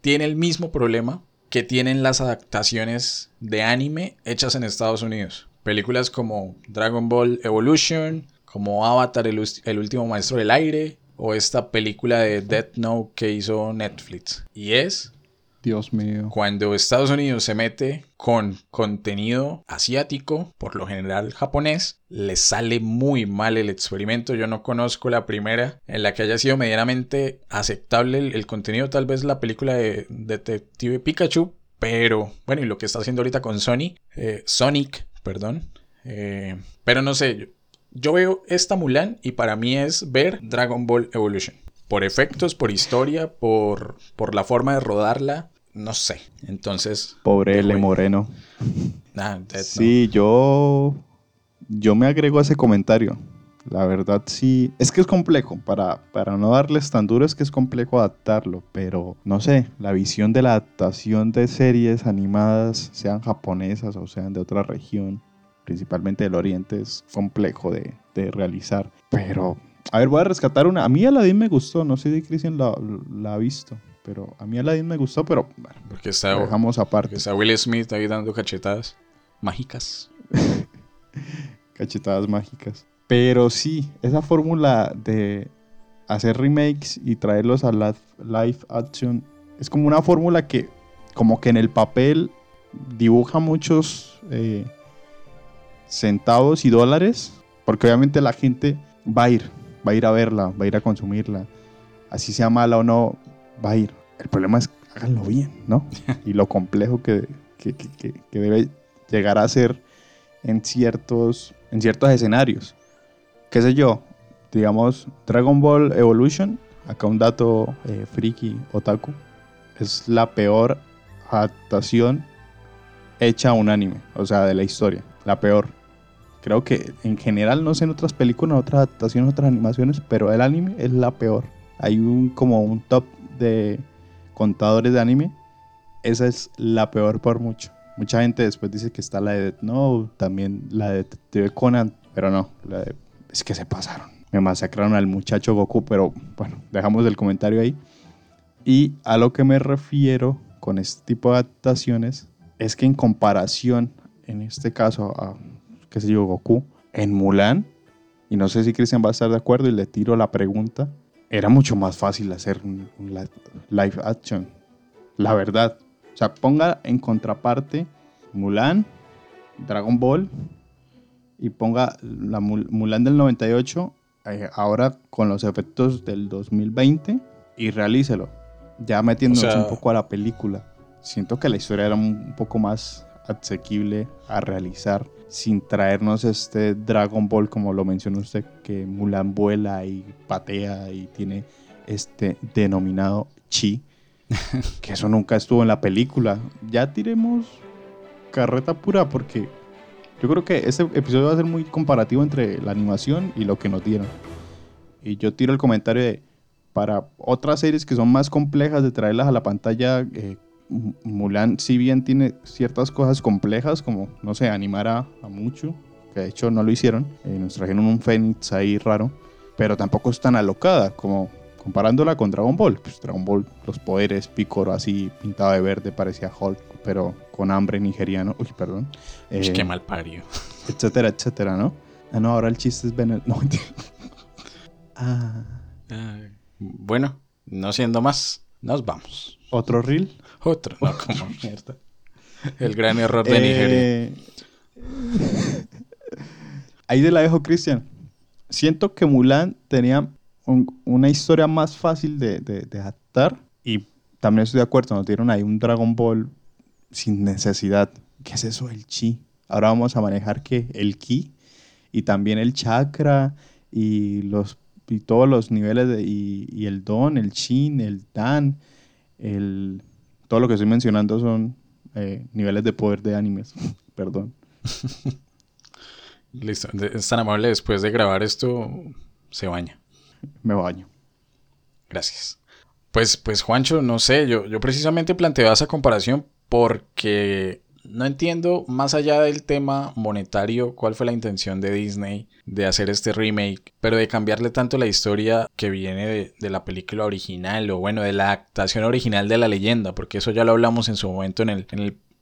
tiene 0.00 0.24
el 0.24 0.36
mismo 0.36 0.70
problema 0.70 1.22
que 1.50 1.62
tienen 1.62 2.02
las 2.02 2.20
adaptaciones 2.20 3.30
de 3.40 3.62
anime 3.62 4.16
hechas 4.24 4.54
en 4.54 4.64
Estados 4.64 5.02
Unidos. 5.02 5.47
Películas 5.68 6.10
como 6.10 6.56
Dragon 6.66 7.10
Ball 7.10 7.40
Evolution, 7.44 8.26
como 8.46 8.86
Avatar, 8.86 9.26
el, 9.26 9.38
último 9.78 10.06
maestro 10.06 10.38
del 10.38 10.50
aire, 10.50 10.96
o 11.16 11.34
esta 11.34 11.70
película 11.70 12.20
de 12.20 12.40
Death 12.40 12.76
Note 12.76 13.12
que 13.14 13.32
hizo 13.32 13.74
Netflix. 13.74 14.46
Y 14.54 14.72
es 14.72 15.12
Dios 15.62 15.92
mío. 15.92 16.30
cuando 16.30 16.74
Estados 16.74 17.10
Unidos 17.10 17.44
se 17.44 17.54
mete 17.54 18.06
con 18.16 18.56
contenido 18.70 19.62
asiático, 19.68 20.54
por 20.56 20.74
lo 20.74 20.86
general 20.86 21.34
japonés, 21.34 22.00
le 22.08 22.36
sale 22.36 22.80
muy 22.80 23.26
mal 23.26 23.58
el 23.58 23.68
experimento. 23.68 24.34
Yo 24.34 24.46
no 24.46 24.62
conozco 24.62 25.10
la 25.10 25.26
primera 25.26 25.82
en 25.86 26.02
la 26.02 26.14
que 26.14 26.22
haya 26.22 26.38
sido 26.38 26.56
medianamente 26.56 27.40
aceptable 27.50 28.16
el, 28.16 28.34
el 28.34 28.46
contenido, 28.46 28.88
tal 28.88 29.04
vez 29.04 29.22
la 29.22 29.38
película 29.38 29.74
de 29.74 30.06
Detective 30.08 30.98
Pikachu, 30.98 31.52
pero 31.78 32.32
bueno, 32.46 32.62
y 32.62 32.66
lo 32.66 32.76
que 32.76 32.86
está 32.86 32.98
haciendo 32.98 33.20
ahorita 33.20 33.40
con 33.40 33.60
Sony, 33.60 33.94
eh, 34.16 34.42
Sonic, 34.46 35.06
perdón. 35.28 35.62
Eh, 36.06 36.56
pero 36.84 37.02
no 37.02 37.14
sé, 37.14 37.36
yo, 37.36 37.46
yo 37.90 38.12
veo 38.14 38.42
esta 38.46 38.76
Mulan 38.76 39.18
y 39.22 39.32
para 39.32 39.56
mí 39.56 39.76
es 39.76 40.10
ver 40.10 40.40
Dragon 40.40 40.86
Ball 40.86 41.10
Evolution. 41.12 41.54
Por 41.86 42.02
efectos, 42.02 42.54
por 42.54 42.70
historia, 42.70 43.34
por, 43.34 43.96
por 44.16 44.34
la 44.34 44.42
forma 44.42 44.72
de 44.72 44.80
rodarla, 44.80 45.50
no 45.74 45.92
sé. 45.92 46.22
Entonces, 46.46 47.18
Pobre 47.22 47.58
L. 47.58 47.76
Moreno. 47.76 48.26
Death 49.12 49.64
Sí, 49.64 50.08
yo. 50.10 50.94
Yo 51.68 51.94
me 51.94 52.06
agrego 52.06 52.38
a 52.38 52.42
ese 52.42 52.56
comentario. 52.56 53.18
La 53.70 53.86
verdad, 53.86 54.22
sí. 54.26 54.72
Es 54.78 54.90
que 54.92 55.00
es 55.00 55.06
complejo. 55.06 55.58
Para, 55.64 56.02
para 56.12 56.36
no 56.36 56.50
darles 56.50 56.90
tan 56.90 57.06
duro, 57.06 57.24
es 57.24 57.34
que 57.34 57.42
es 57.42 57.50
complejo 57.50 57.98
adaptarlo. 57.98 58.62
Pero 58.72 59.16
no 59.24 59.40
sé, 59.40 59.70
la 59.78 59.92
visión 59.92 60.32
de 60.32 60.42
la 60.42 60.50
adaptación 60.50 61.32
de 61.32 61.48
series 61.48 62.06
animadas, 62.06 62.90
sean 62.92 63.20
japonesas 63.20 63.96
o 63.96 64.06
sean 64.06 64.32
de 64.32 64.40
otra 64.40 64.62
región, 64.62 65.22
principalmente 65.64 66.24
del 66.24 66.34
oriente, 66.34 66.80
es 66.80 67.04
complejo 67.12 67.70
de, 67.70 67.94
de 68.14 68.30
realizar. 68.30 68.90
Pero, 69.10 69.56
a 69.92 69.98
ver, 69.98 70.08
voy 70.08 70.20
a 70.20 70.24
rescatar 70.24 70.66
una. 70.66 70.84
A 70.84 70.88
mí 70.88 71.04
Aladdin 71.04 71.38
me 71.38 71.48
gustó. 71.48 71.84
No 71.84 71.96
sé 71.96 72.14
si 72.14 72.22
Cristian 72.22 72.56
la, 72.56 72.74
la 73.12 73.34
ha 73.34 73.38
visto. 73.38 73.76
Pero 74.02 74.34
a 74.38 74.46
mí 74.46 74.58
Aladdin 74.58 74.86
me 74.86 74.96
gustó, 74.96 75.22
pero 75.24 75.48
bueno, 75.58 75.78
No. 75.82 75.88
Porque 75.90 76.08
está, 76.10 76.32
lo 76.34 76.40
dejamos 76.40 76.78
aparte. 76.78 77.08
porque 77.08 77.16
está 77.16 77.34
Will 77.34 77.56
Smith 77.58 77.92
ahí 77.92 78.06
dando 78.06 78.32
cachetadas 78.32 78.96
mágicas. 79.42 80.10
cachetadas 81.74 82.26
mágicas. 82.26 82.86
Pero 83.08 83.50
sí, 83.50 83.90
esa 84.02 84.22
fórmula 84.22 84.92
de 84.94 85.48
hacer 86.06 86.36
remakes 86.38 87.00
y 87.04 87.16
traerlos 87.16 87.64
a 87.64 87.72
la- 87.72 87.94
live 88.22 88.58
action 88.68 89.24
es 89.58 89.68
como 89.70 89.86
una 89.88 90.02
fórmula 90.02 90.46
que, 90.46 90.68
como 91.14 91.40
que 91.40 91.48
en 91.48 91.56
el 91.56 91.68
papel 91.70 92.30
dibuja 92.96 93.38
muchos 93.40 94.20
eh, 94.30 94.64
centavos 95.88 96.64
y 96.64 96.70
dólares, 96.70 97.32
porque 97.64 97.86
obviamente 97.86 98.20
la 98.20 98.32
gente 98.32 98.78
va 99.06 99.24
a 99.24 99.30
ir, 99.30 99.50
va 99.86 99.92
a 99.92 99.94
ir 99.94 100.06
a 100.06 100.10
verla, 100.10 100.48
va 100.60 100.64
a 100.64 100.68
ir 100.68 100.76
a 100.76 100.80
consumirla. 100.80 101.46
Así 102.10 102.32
sea 102.32 102.50
mala 102.50 102.78
o 102.78 102.82
no, 102.82 103.16
va 103.64 103.70
a 103.70 103.76
ir. 103.76 103.90
El 104.18 104.28
problema 104.28 104.58
es 104.58 104.70
háganlo 104.94 105.22
bien, 105.22 105.50
¿no? 105.66 105.86
y 106.24 106.32
lo 106.34 106.46
complejo 106.46 107.02
que, 107.02 107.26
que- 107.56 107.74
que- 107.74 107.88
que- 107.90 108.20
que 108.30 108.38
debe 108.38 108.68
llegar 109.10 109.38
a 109.38 109.48
ser 109.48 109.82
en 110.42 110.64
ciertos, 110.64 111.54
en 111.70 111.80
ciertos 111.82 112.10
escenarios. 112.10 112.74
Qué 113.50 113.62
sé 113.62 113.74
yo, 113.74 114.02
digamos, 114.52 115.08
Dragon 115.26 115.60
Ball 115.60 115.92
Evolution, 115.92 116.58
acá 116.86 117.06
un 117.06 117.18
dato 117.18 117.74
eh, 117.86 118.06
friki 118.10 118.56
otaku, 118.72 119.12
es 119.78 120.08
la 120.08 120.30
peor 120.30 120.78
adaptación 121.30 122.24
hecha 123.20 123.50
a 123.50 123.52
un 123.52 123.68
anime, 123.68 123.96
o 124.14 124.24
sea, 124.26 124.44
de 124.44 124.54
la 124.54 124.62
historia, 124.62 125.02
la 125.24 125.40
peor. 125.40 125.68
Creo 126.40 126.62
que 126.64 126.92
en 127.02 127.16
general, 127.18 127.64
no 127.64 127.74
sé 127.74 127.84
en 127.84 127.90
otras 127.90 128.12
películas, 128.12 128.58
otras 128.58 128.78
adaptaciones, 128.86 129.30
otras 129.32 129.48
animaciones, 129.48 130.00
pero 130.08 130.32
el 130.32 130.40
anime 130.40 130.74
es 130.78 130.92
la 130.92 131.10
peor. 131.10 131.44
Hay 131.78 131.98
un 131.98 132.30
como 132.30 132.62
un 132.62 132.80
top 132.80 133.04
de 133.38 133.80
contadores 134.34 134.92
de 134.92 135.00
anime, 135.00 135.32
esa 136.02 136.26
es 136.26 136.50
la 136.56 136.90
peor 136.90 137.20
por 137.20 137.40
mucho. 137.40 137.70
Mucha 137.96 138.22
gente 138.22 138.44
después 138.44 138.70
dice 138.70 138.92
que 138.92 139.00
está 139.00 139.20
la 139.20 139.32
de 139.32 139.42
Death 139.42 139.62
Note, 139.62 140.12
también 140.16 140.68
la 140.70 140.90
de 140.90 140.98
Detective 140.98 141.50
Conan, 141.50 141.92
pero 142.14 142.30
no, 142.30 142.48
la 142.68 142.78
de- 142.78 142.94
es 143.38 143.44
que 143.44 143.54
se 143.54 143.64
pasaron. 143.64 144.10
Me 144.32 144.40
masacraron 144.40 144.94
al 144.94 145.06
muchacho 145.06 145.54
Goku, 145.54 145.84
pero 145.84 146.12
bueno, 146.36 146.56
dejamos 146.70 147.06
el 147.06 147.16
comentario 147.16 147.60
ahí. 147.60 147.74
Y 148.64 148.92
a 149.04 149.16
lo 149.16 149.32
que 149.32 149.44
me 149.44 149.58
refiero 149.58 150.38
con 150.60 150.78
este 150.78 151.02
tipo 151.04 151.30
de 151.30 151.38
adaptaciones 151.38 152.28
es 152.58 152.76
que 152.76 152.84
en 152.84 152.94
comparación, 152.94 153.90
en 154.26 154.42
este 154.42 154.72
caso, 154.72 155.14
a, 155.18 155.36
qué 155.88 156.00
sé 156.00 156.08
yo, 156.08 156.24
Goku, 156.24 156.64
en 156.92 157.14
Mulan, 157.14 157.64
y 158.28 158.36
no 158.36 158.48
sé 158.48 158.64
si 158.64 158.72
Cristian 158.72 159.02
va 159.02 159.08
a 159.08 159.12
estar 159.12 159.30
de 159.30 159.36
acuerdo 159.36 159.68
y 159.68 159.72
le 159.72 159.86
tiro 159.86 160.16
la 160.16 160.30
pregunta, 160.30 160.90
era 161.30 161.48
mucho 161.48 161.76
más 161.76 161.96
fácil 161.96 162.30
hacer 162.32 162.60
un, 162.64 162.90
un 162.98 163.14
li- 163.14 163.30
live 163.70 163.94
action. 164.04 164.48
La 165.16 165.32
verdad. 165.34 165.78
O 166.12 166.16
sea, 166.16 166.34
ponga 166.34 166.80
en 166.82 166.98
contraparte 166.98 167.86
Mulan, 168.32 168.84
Dragon 169.66 169.98
Ball, 169.98 170.28
y 171.38 171.50
ponga 171.50 171.96
la 172.02 172.40
Mul- 172.40 172.68
Mulan 172.70 173.04
del 173.04 173.16
98 173.16 173.92
eh, 174.26 174.48
ahora 174.52 174.96
con 175.10 175.28
los 175.28 175.44
efectos 175.44 176.04
del 176.04 176.28
2020 176.28 177.18
y 177.56 177.70
realícelo. 177.70 178.28
Ya 178.84 179.02
metiéndonos 179.02 179.44
O 179.48 179.50
sea- 179.52 179.62
un 179.62 179.68
poco 179.68 179.90
a 179.90 179.94
la 179.94 180.08
película. 180.08 180.64
Siento 181.00 181.38
que 181.38 181.48
la 181.48 181.56
historia 181.56 181.86
era 181.86 181.94
un 181.94 182.34
poco 182.36 182.58
más 182.58 183.06
asequible 183.26 184.08
a 184.28 184.40
realizar 184.40 185.06
sin 185.28 185.60
traernos 185.60 186.24
este 186.24 186.74
Dragon 186.74 187.28
Ball 187.28 187.48
como 187.50 187.72
lo 187.74 187.84
mencionó 187.84 188.18
usted 188.20 188.44
que 188.62 188.86
Mulan 188.86 189.34
vuela 189.34 189.84
y 189.84 190.02
patea 190.26 190.90
y 190.90 191.06
tiene 191.08 191.44
este 191.86 192.38
denominado 192.54 193.26
chi 193.50 193.82
que 194.80 194.94
eso 194.94 195.08
nunca 195.08 195.36
estuvo 195.36 195.60
en 195.62 195.68
la 195.68 195.80
película 195.82 196.38
ya 196.70 196.92
tiremos 196.94 197.46
carreta 198.30 198.72
pura 198.74 199.08
porque 199.10 199.48
yo 200.20 200.28
creo 200.28 200.44
que 200.44 200.58
este 200.66 200.82
episodio 200.82 201.26
va 201.26 201.32
a 201.32 201.36
ser 201.36 201.44
muy 201.44 201.64
comparativo 201.64 202.22
entre 202.22 202.60
la 202.60 202.72
animación 202.72 203.32
y 203.36 203.44
lo 203.44 203.58
que 203.58 203.68
nos 203.68 203.84
dieron 203.84 204.06
y 205.02 205.16
yo 205.16 205.32
tiro 205.32 205.52
el 205.52 205.58
comentario 205.58 206.02
de 206.02 206.22
para 206.72 207.08
otras 207.18 207.60
series 207.60 207.84
que 207.84 207.96
son 207.96 208.08
más 208.08 208.30
complejas 208.30 208.82
de 208.82 208.92
traerlas 208.92 209.26
a 209.26 209.32
la 209.32 209.42
pantalla 209.42 210.06
eh, 210.14 210.36
Mulan, 210.68 211.58
si 211.58 211.78
bien 211.78 212.04
tiene 212.04 212.34
ciertas 212.44 212.90
cosas 212.90 213.22
complejas, 213.22 213.82
como, 213.82 214.08
no 214.22 214.34
sé, 214.34 214.48
animar 214.48 214.86
a, 214.86 214.98
a 215.22 215.28
Mucho, 215.28 215.74
que 216.12 216.20
de 216.20 216.28
hecho 216.28 216.50
no 216.50 216.62
lo 216.62 216.70
hicieron, 216.70 217.06
eh, 217.24 217.38
nos 217.38 217.54
trajeron 217.54 217.86
un 217.86 218.00
Fénix 218.00 218.52
ahí 218.52 218.78
raro, 218.78 219.10
pero 219.56 219.76
tampoco 219.76 220.10
es 220.10 220.20
tan 220.20 220.36
alocada 220.36 220.90
como 220.90 221.30
comparándola 221.62 222.16
con 222.16 222.30
Dragon 222.30 222.56
Ball. 222.56 222.78
Pues 222.80 223.00
Dragon 223.00 223.24
Ball, 223.24 223.46
los 223.66 223.78
poderes, 223.78 224.28
Picoro 224.28 224.72
así 224.72 225.10
pintado 225.20 225.52
de 225.52 225.60
verde, 225.62 225.90
parecía 225.90 226.30
Hulk, 226.38 226.58
pero 226.84 227.14
con 227.38 227.52
hambre 227.52 227.78
nigeriano, 227.78 228.34
uy, 228.40 228.48
perdón, 228.58 228.88
eh, 229.30 229.52
qué 229.54 229.62
mal 229.62 229.80
parió. 229.82 230.24
etcétera, 230.68 231.06
etcétera, 231.08 231.56
¿no? 231.56 231.72
Ah, 232.12 232.18
no, 232.18 232.30
ahora 232.32 232.48
el 232.48 232.56
chiste 232.58 232.88
es 232.88 232.96
Benel. 232.96 233.22
No, 233.26 233.40
ah, 234.96 235.44
Ay, 235.88 236.32
Bueno, 236.58 237.20
no 237.46 237.72
siendo 237.72 238.02
más, 238.02 238.44
nos 238.60 238.84
vamos. 238.84 239.38
otro 239.50 239.82
reel. 239.82 240.18
Otro, 240.42 240.76
no, 240.80 240.92
como 240.98 241.30
mierda. 241.42 241.76
El 242.58 242.74
gran 242.74 242.98
error 242.98 243.24
de 243.24 243.40
Nigeria. 243.40 243.80
Eh, 243.80 244.14
Ahí 246.88 247.02
te 247.02 247.10
la 247.12 247.20
dejo, 247.20 247.42
Cristian. 247.42 247.84
Siento 248.50 248.94
que 248.94 249.06
Mulan 249.06 249.56
tenía 249.68 250.08
un- 250.44 250.80
una 250.84 251.08
historia 251.08 251.46
más 251.46 251.76
fácil 251.76 252.18
de, 252.18 252.40
de- 252.40 252.62
de 252.62 252.80
adaptar 252.80 253.38
y 253.62 253.86
también 254.20 254.44
estoy 254.44 254.58
de 254.58 254.62
acuerdo, 254.64 254.96
nos 254.96 255.06
dieron 255.06 255.30
ahí 255.30 255.42
un 255.42 255.58
Dragon 255.58 255.94
Ball 255.94 256.28
sin 256.90 257.24
necesidad. 257.24 257.90
¿Qué 258.24 258.34
es 258.34 258.44
eso 258.44 258.68
del 258.68 258.86
chi? 258.86 259.20
Ahora 259.48 259.68
vamos 259.68 259.96
a 259.96 260.00
manejar 260.00 260.42
que 260.42 260.68
el 260.74 260.98
ki 260.98 261.32
y 261.92 262.02
también 262.02 262.38
el 262.38 262.52
chakra 262.52 263.34
y 263.70 264.22
los 264.22 264.58
y 264.90 265.00
todos 265.00 265.28
los 265.28 265.50
niveles 265.50 265.88
de, 265.88 266.02
y, 266.02 266.48
y 266.50 266.66
el 266.66 266.82
don, 266.82 267.18
el 267.18 267.30
chin, 267.32 267.80
el 267.80 268.06
dan, 268.14 268.58
el 269.18 269.82
todo 270.28 270.40
lo 270.40 270.48
que 270.48 270.54
estoy 270.54 270.66
mencionando 270.66 271.18
son 271.20 271.56
eh, 271.94 272.26
niveles 272.32 272.64
de 272.64 272.72
poder 272.72 273.02
de 273.02 273.14
animes. 273.14 273.54
Perdón. 273.94 274.34
Listo. 276.32 276.68
Es 276.94 277.08
tan 277.08 277.20
amable 277.20 277.48
después 277.48 277.82
de 277.82 277.90
grabar 277.90 278.22
esto, 278.22 278.70
se 279.30 279.46
baña. 279.46 279.80
Me 280.42 280.54
baño. 280.54 280.88
Gracias. 281.88 282.38
Pues, 282.90 283.16
pues 283.16 283.42
Juancho, 283.42 283.82
no 283.82 283.98
sé, 283.98 284.28
yo, 284.28 284.46
yo 284.46 284.60
precisamente 284.60 285.14
planteo 285.14 285.52
esa 285.52 285.66
comparación 285.66 286.26
porque 286.48 287.62
no 287.84 288.04
entiendo, 288.04 288.64
más 288.68 288.94
allá 288.94 289.20
del 289.20 289.42
tema 289.42 289.92
monetario, 289.96 290.74
cuál 290.74 290.94
fue 290.94 291.06
la 291.06 291.12
intención 291.12 291.60
de 291.60 291.72
Disney 291.72 292.28
de 292.44 292.66
hacer 292.66 292.90
este 292.90 293.12
remake, 293.12 293.72
pero 293.80 293.96
de 293.96 294.08
cambiarle 294.08 294.50
tanto 294.50 294.78
la 294.78 294.86
historia 294.86 295.48
que 295.56 295.70
viene 295.70 296.06
de, 296.06 296.34
de 296.38 296.50
la 296.50 296.64
película 296.64 297.04
original, 297.04 297.70
o 297.70 297.78
bueno, 297.78 298.02
de 298.02 298.12
la 298.12 298.26
adaptación 298.26 298.84
original 298.84 299.28
de 299.28 299.38
la 299.38 299.48
leyenda, 299.48 299.94
porque 299.94 300.18
eso 300.18 300.30
ya 300.30 300.44
lo 300.44 300.52
hablamos 300.52 300.88
en 300.88 300.96
su 300.96 301.10
momento 301.10 301.42
en 301.42 301.50
el, 301.50 301.66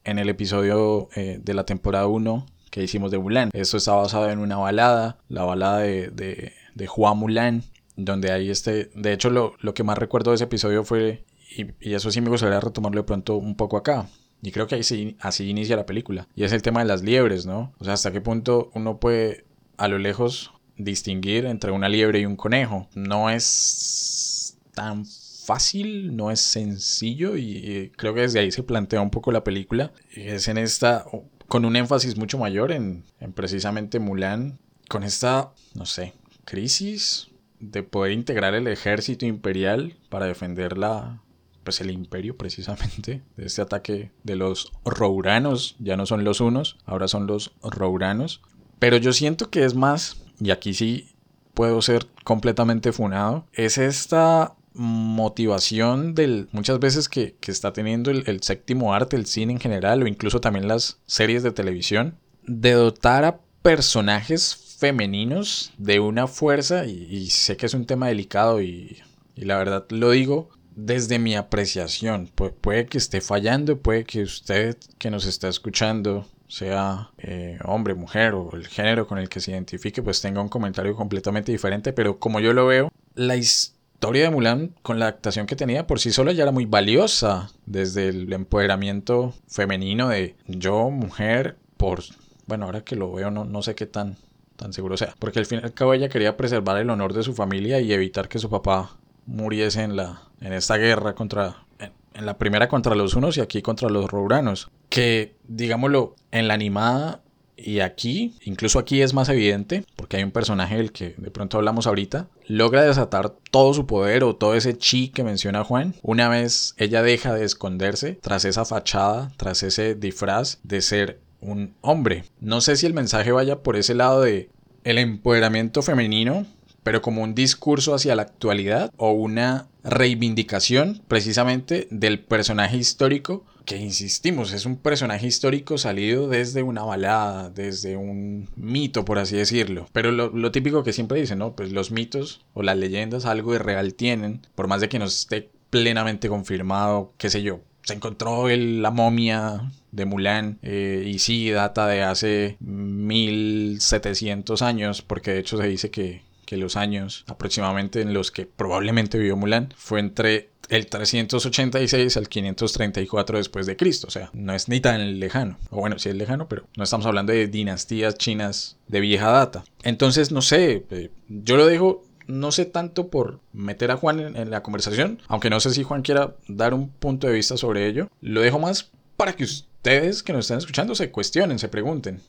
en 0.05 0.19
el, 0.19 0.29
episodio 0.29 1.09
eh, 1.17 1.41
de 1.43 1.55
la 1.55 1.65
temporada 1.65 2.07
1 2.07 2.47
que 2.71 2.83
hicimos 2.83 3.11
de 3.11 3.19
Mulan. 3.19 3.51
Esto 3.53 3.77
está 3.77 3.95
basado 3.95 4.31
en 4.31 4.39
una 4.39 4.57
balada, 4.57 5.19
la 5.29 5.45
balada 5.45 5.79
de, 5.79 6.11
de, 6.11 6.53
de 6.75 6.87
Juan 6.87 7.19
Mulan, 7.19 7.63
donde 7.97 8.31
hay 8.31 8.51
este, 8.51 8.91
de 8.95 9.13
hecho 9.13 9.31
lo, 9.31 9.55
lo 9.61 9.75
que 9.75 9.83
más 9.83 9.99
recuerdo 9.99 10.31
de 10.31 10.37
ese 10.37 10.45
episodio 10.45 10.85
fue, 10.85 11.25
y, 11.57 11.95
eso 11.95 12.11
sí 12.11 12.21
me 12.21 12.31
gustaría 12.31 12.61
retomarlo 12.61 13.01
de 13.01 13.07
pronto 13.07 13.37
un 13.37 13.57
poco 13.57 13.77
acá, 13.77 14.09
y 14.43 14.51
creo 14.51 14.67
que 14.67 14.77
ahí 14.77 14.83
sí, 14.83 15.17
así 15.21 15.49
inicia 15.49 15.77
la 15.77 15.87
película, 15.87 16.29
y 16.35 16.45
es 16.45 16.53
el 16.53 16.63
tema 16.63 16.81
de 16.81 16.87
las 16.87 17.03
liebres, 17.03 17.47
¿no? 17.47 17.73
O 17.79 17.85
sea, 17.85 17.95
hasta 17.95 18.13
qué 18.13 18.21
punto 18.21 18.71
uno 18.75 18.99
puede 18.99 19.45
a 19.77 19.89
lo 19.89 19.99
lejos 19.99 20.53
distinguir 20.77 21.47
entre 21.47 21.71
una 21.71 21.89
liebre 21.89 22.21
y 22.21 22.27
un 22.27 22.37
conejo. 22.37 22.89
No 22.95 23.31
es 23.31 24.59
tan 24.75 25.05
fácil, 25.07 26.17
no 26.17 26.31
es 26.31 26.41
sencillo 26.41 27.37
y 27.37 27.93
creo 27.97 28.15
que 28.15 28.23
desde 28.23 28.41
ahí 28.41 28.51
se 28.51 28.63
plantea 28.63 29.01
un 29.01 29.11
poco 29.11 29.33
la 29.33 29.45
película. 29.45 29.93
Es 30.13 30.49
en 30.49 30.59
esta, 30.59 31.05
con 31.49 31.65
un 31.65 31.77
énfasis 31.77 32.17
mucho 32.17 32.39
mayor 32.39 32.73
en, 32.73 33.05
en 33.21 33.33
precisamente 33.33 34.01
Mulan, 34.01 34.59
con 34.89 35.03
esta, 35.03 35.53
no 35.75 35.87
sé, 35.87 36.15
crisis 36.45 37.29
de 37.59 37.83
poder 37.83 38.13
integrar 38.13 38.55
el 38.55 38.67
ejército 38.69 39.25
imperial 39.25 39.97
para 40.11 40.27
defender 40.27 40.77
la, 40.77 41.23
pues 41.67 41.81
el 41.81 41.91
imperio 41.91 42.37
precisamente 42.37 43.23
de 43.37 43.45
este 43.45 43.61
ataque 43.61 44.13
de 44.23 44.37
los 44.37 44.73
rouranos, 44.85 45.75
ya 45.81 45.97
no 45.97 46.07
son 46.07 46.23
los 46.23 46.41
unos, 46.41 46.79
ahora 46.87 47.09
son 47.09 47.27
los 47.27 47.53
rouranos. 47.61 48.41
Pero 48.79 48.99
yo 48.99 49.13
siento 49.13 49.51
que 49.51 49.65
es 49.65 49.75
más, 49.75 50.25
y 50.41 50.53
aquí 50.53 50.75
sí 50.75 51.17
puedo 51.55 51.83
ser 51.83 52.07
completamente 52.23 52.93
funado, 52.93 53.47
es 53.53 53.79
esta 53.79 54.55
motivación 54.75 56.15
del 56.15 56.49
muchas 56.53 56.79
veces 56.79 57.09
que, 57.09 57.35
que 57.41 57.51
está 57.51 57.73
teniendo 57.73 58.13
el, 58.13 58.43
séptimo 58.43 58.95
arte, 58.95 59.17
el 59.17 59.27
cine 59.27 59.55
en 59.55 59.61
general, 59.61 60.05
o 60.05 60.07
incluso 60.07 60.41
también 60.41 60.69
las 60.69 61.01
series 61.07 61.43
de 61.43 61.51
televisión, 61.51 62.17
de 62.47 62.73
dotar 62.75 63.25
a 63.25 63.41
personajes 63.63 64.77
femeninos 64.79 65.73
de 65.79 65.99
una 65.99 66.29
fuerza, 66.29 66.87
y, 66.87 67.29
sé 67.31 67.57
que 67.57 67.67
es 67.67 67.75
un 67.75 67.87
tema 67.87 68.07
delicado 68.07 68.63
y 68.63 68.99
la 69.35 69.59
verdad 69.59 69.85
lo 69.91 70.13
digo 70.13 70.51
desde 70.77 71.19
mi 71.19 71.35
apreciación. 71.35 72.29
Pu- 72.37 72.53
puede 72.61 72.87
que 72.87 72.99
esté 72.99 73.21
fallando, 73.21 73.79
puede 73.81 74.05
que 74.05 74.23
usted 74.23 74.77
que 74.99 75.11
nos 75.11 75.25
está 75.27 75.49
escuchando 75.49 76.27
sea 76.49 77.11
eh, 77.19 77.59
hombre, 77.65 77.95
mujer 77.97 78.35
o 78.35 78.51
el 78.55 78.69
género 78.69 79.09
con 79.09 79.19
el 79.19 79.29
que 79.29 79.41
se 79.41 79.51
identifique, 79.51 80.01
pues 80.03 80.21
tenga 80.21 80.41
un 80.41 80.49
comentario 80.49 80.95
completamente 80.95 81.51
diferente, 81.51 81.93
pero 81.93 82.21
como 82.21 82.39
yo 82.39 82.53
lo 82.53 82.67
veo, 82.67 82.93
la 83.17 83.35
historia 83.35 84.23
de 84.25 84.31
Mulan 84.31 84.73
con 84.83 85.01
la 85.01 85.07
adaptación 85.07 85.47
que 85.47 85.57
tenía 85.57 85.89
por 85.89 85.99
sí 85.99 86.13
sola 86.13 86.31
ya 86.31 86.45
era 86.45 86.53
muy 86.53 86.65
valiosa, 86.67 87.51
desde 87.65 88.09
el 88.11 88.33
empoderamiento 88.33 89.35
femenino 89.49 90.09
de 90.11 90.37
yo, 90.47 90.91
mujer, 90.91 91.57
por, 91.77 92.05
bueno, 92.47 92.67
ahora 92.67 92.83
que 92.85 92.95
lo 92.95 93.11
veo 93.13 93.33
no, 93.33 93.45
no 93.45 93.63
sé 93.63 93.75
qué 93.75 93.87
tan, 93.87 94.17
tan 94.55 94.73
seguro 94.73 94.97
sea, 94.97 95.15
porque 95.19 95.41
al 95.41 95.47
fin 95.47 95.59
y 95.63 95.65
al 95.65 95.75
cabo 95.75 95.95
ella 95.95 96.09
quería 96.09 96.37
preservar 96.37 96.77
el 96.77 96.91
honor 96.91 97.13
de 97.13 97.25
su 97.25 97.35
familia 97.35 97.81
y 97.81 97.93
evitar 97.93 98.29
que 98.29 98.39
su 98.39 98.49
papá 98.51 98.97
muriese 99.27 99.83
en, 99.83 99.97
la, 99.97 100.23
en 100.41 100.53
esta 100.53 100.77
guerra 100.77 101.15
contra, 101.15 101.67
en, 101.79 102.27
la 102.27 102.39
primera 102.39 102.69
contra 102.69 102.95
los 102.95 103.15
unos 103.15 103.37
y 103.37 103.41
aquí 103.41 103.63
contra 103.63 103.89
los 103.89 104.11
rouranos. 104.11 104.71
Que, 104.89 105.37
digámoslo, 105.47 106.15
en 106.31 106.49
la 106.49 106.55
animada 106.55 107.23
Y 107.57 107.81
aquí, 107.81 108.37
incluso 108.45 108.79
aquí 108.79 109.01
es 109.01 109.15
más 109.15 109.29
evidente, 109.31 109.85
porque 109.97 110.19
hay 110.19 110.23
un 110.23 110.31
personaje 110.31 110.77
del 110.77 110.93
que 110.93 111.15
de 111.17 111.31
pronto 111.31 111.57
hablamos 111.57 111.87
ahorita, 111.87 112.29
logra 112.47 112.83
desatar 112.83 113.31
todo 113.51 113.73
su 113.73 113.87
poder 113.87 114.25
o 114.25 114.37
todo 114.37 114.55
ese 114.55 114.77
chi 114.77 115.09
que 115.09 115.25
menciona 115.25 115.65
Juan. 115.65 115.95
Una 116.03 116.29
vez 116.29 116.75
ella 116.77 117.03
deja 117.03 117.35
de 117.35 117.45
esconderse 117.45 118.19
tras 118.21 118.45
esa 118.45 118.67
fachada, 118.67 119.33
tras 119.39 119.63
ese 119.63 119.95
disfraz 119.95 120.59
de 120.65 120.83
ser 120.83 121.21
un 121.41 121.75
hombre. 121.81 122.25
No 122.41 122.61
sé 122.61 122.77
si 122.77 122.87
el 122.87 122.95
mensaje 122.95 123.33
vaya 123.33 123.63
por 123.63 123.77
ese 123.77 123.95
lado 123.95 124.21
de 124.21 124.51
el 124.85 124.99
empoderamiento 124.99 125.83
femenino, 125.83 126.47
pero 126.87 127.03
como 127.03 127.25
un 127.25 127.35
discurso 127.35 127.97
hacia 127.97 128.15
la 128.15 128.23
actualidad 128.23 128.93
o 128.97 129.11
una 129.11 129.67
reivindicación 129.83 131.03
precisamente 131.09 131.89
del 131.91 132.21
personaje 132.21 132.77
histórico 132.77 133.45
que 133.65 133.77
insistimos, 133.77 134.53
es 134.53 134.67
un 134.67 134.77
personaje 134.77 135.27
histórico 135.27 135.79
salido 135.79 136.29
desde 136.29 136.63
una 136.63 136.85
balada, 136.85 137.51
desde 137.51 137.97
un 137.97 138.49
mito, 138.55 139.05
por 139.05 139.19
así 139.19 139.35
decirlo. 139.35 139.89
Pero 139.93 140.13
lo, 140.13 140.53
típico 140.53 140.85
que 140.85 140.93
siempre 140.93 141.21
dicen, 141.21 141.41
¿no? 141.41 141.57
Pues 141.57 141.73
los 141.73 141.91
mitos 141.91 142.43
o 142.55 142.63
las 142.63 142.77
leyendas 142.77 143.27
algo 143.27 143.53
de 143.53 143.59
real 143.59 143.95
tienen, 143.95 144.47
por 144.55 144.69
más 144.69 144.81
de 144.81 144.89
que 144.89 145.01
no 145.01 145.07
esté 145.07 145.51
plenamente 145.71 146.29
confirmado, 146.29 147.15
qué 147.19 147.31
sé 147.31 147.43
yo. 147.43 147.63
Se 147.83 147.95
encontró 147.95 148.47
la 148.49 148.93
momia 148.93 149.73
de 149.91 150.05
Mulan 150.05 150.61
eh, 150.63 151.03
y 151.05 151.19
sí 151.19 151.51
data 151.51 151.89
de 151.89 152.05
hace 152.05 152.59
1700 152.61 154.63
años, 154.63 155.03
porque 155.03 155.33
de 155.33 155.41
hecho 155.41 155.57
se 155.57 155.67
dice 155.67 155.91
que, 155.91 156.26
que 156.47 156.57
los 156.57 156.77
años 156.77 157.25
aproximadamente 157.27 158.01
en 158.01 158.15
los 158.15 158.31
que 158.31 158.47
probablemente 158.47 159.19
vivió 159.19 159.37
Mulan 159.37 159.75
fue 159.77 160.01
entre 160.01 160.51
el 160.69 160.87
386 160.87 162.17
al 162.17 162.29
534 162.29 163.39
después 163.39 163.67
de 163.67 163.77
Cristo, 163.77 164.07
o 164.09 164.11
sea, 164.11 164.31
no 164.33 164.55
es 164.55 164.69
ni 164.69 164.81
tan 164.81 165.21
lejano, 165.21 165.59
o 165.71 165.81
bueno, 165.81 165.99
sí 165.99 166.09
es 166.09 166.15
lejano, 166.15 166.49
pero 166.49 166.67
no 166.77 166.85
estamos 166.85 167.07
hablando 167.07 167.33
de 167.33 167.47
dinastías 167.47 168.17
chinas 168.17 168.77
de 168.89 169.01
vieja 169.01 169.31
data. 169.31 169.65
Entonces, 169.83 170.33
no 170.33 170.43
sé, 170.43 170.85
eh, 170.91 171.11
yo 171.29 171.57
lo 171.57 171.67
dejo 171.67 172.05
no 172.27 172.51
sé 172.51 172.65
tanto 172.65 173.09
por 173.09 173.39
meter 173.53 173.91
a 173.91 173.97
Juan 173.97 174.19
en, 174.37 174.51
la 174.51 174.63
conversación, 174.63 175.21
aunque 175.29 175.51
no 175.51 175.61
sé 175.61 175.71
si 175.71 175.85
Juan 175.85 176.03
quiera 176.03 176.35
dar 176.49 176.75
un 176.75 176.89
punto 176.89 177.27
de 177.27 177.33
vista 177.33 177.57
sobre 177.57 177.87
ello, 177.87 178.09
lo 178.21 178.41
dejo 178.41 178.59
más 178.59 178.91
para 179.17 179.35
que 179.35 179.45
ustedes 179.45 180.25
que 180.25 180.33
nos 180.33 180.47
están 180.47 180.59
escuchando 180.59 180.95
se 180.95 181.11
cuestionen, 181.11 181.59
se 181.59 181.69
pregunten 181.69 182.21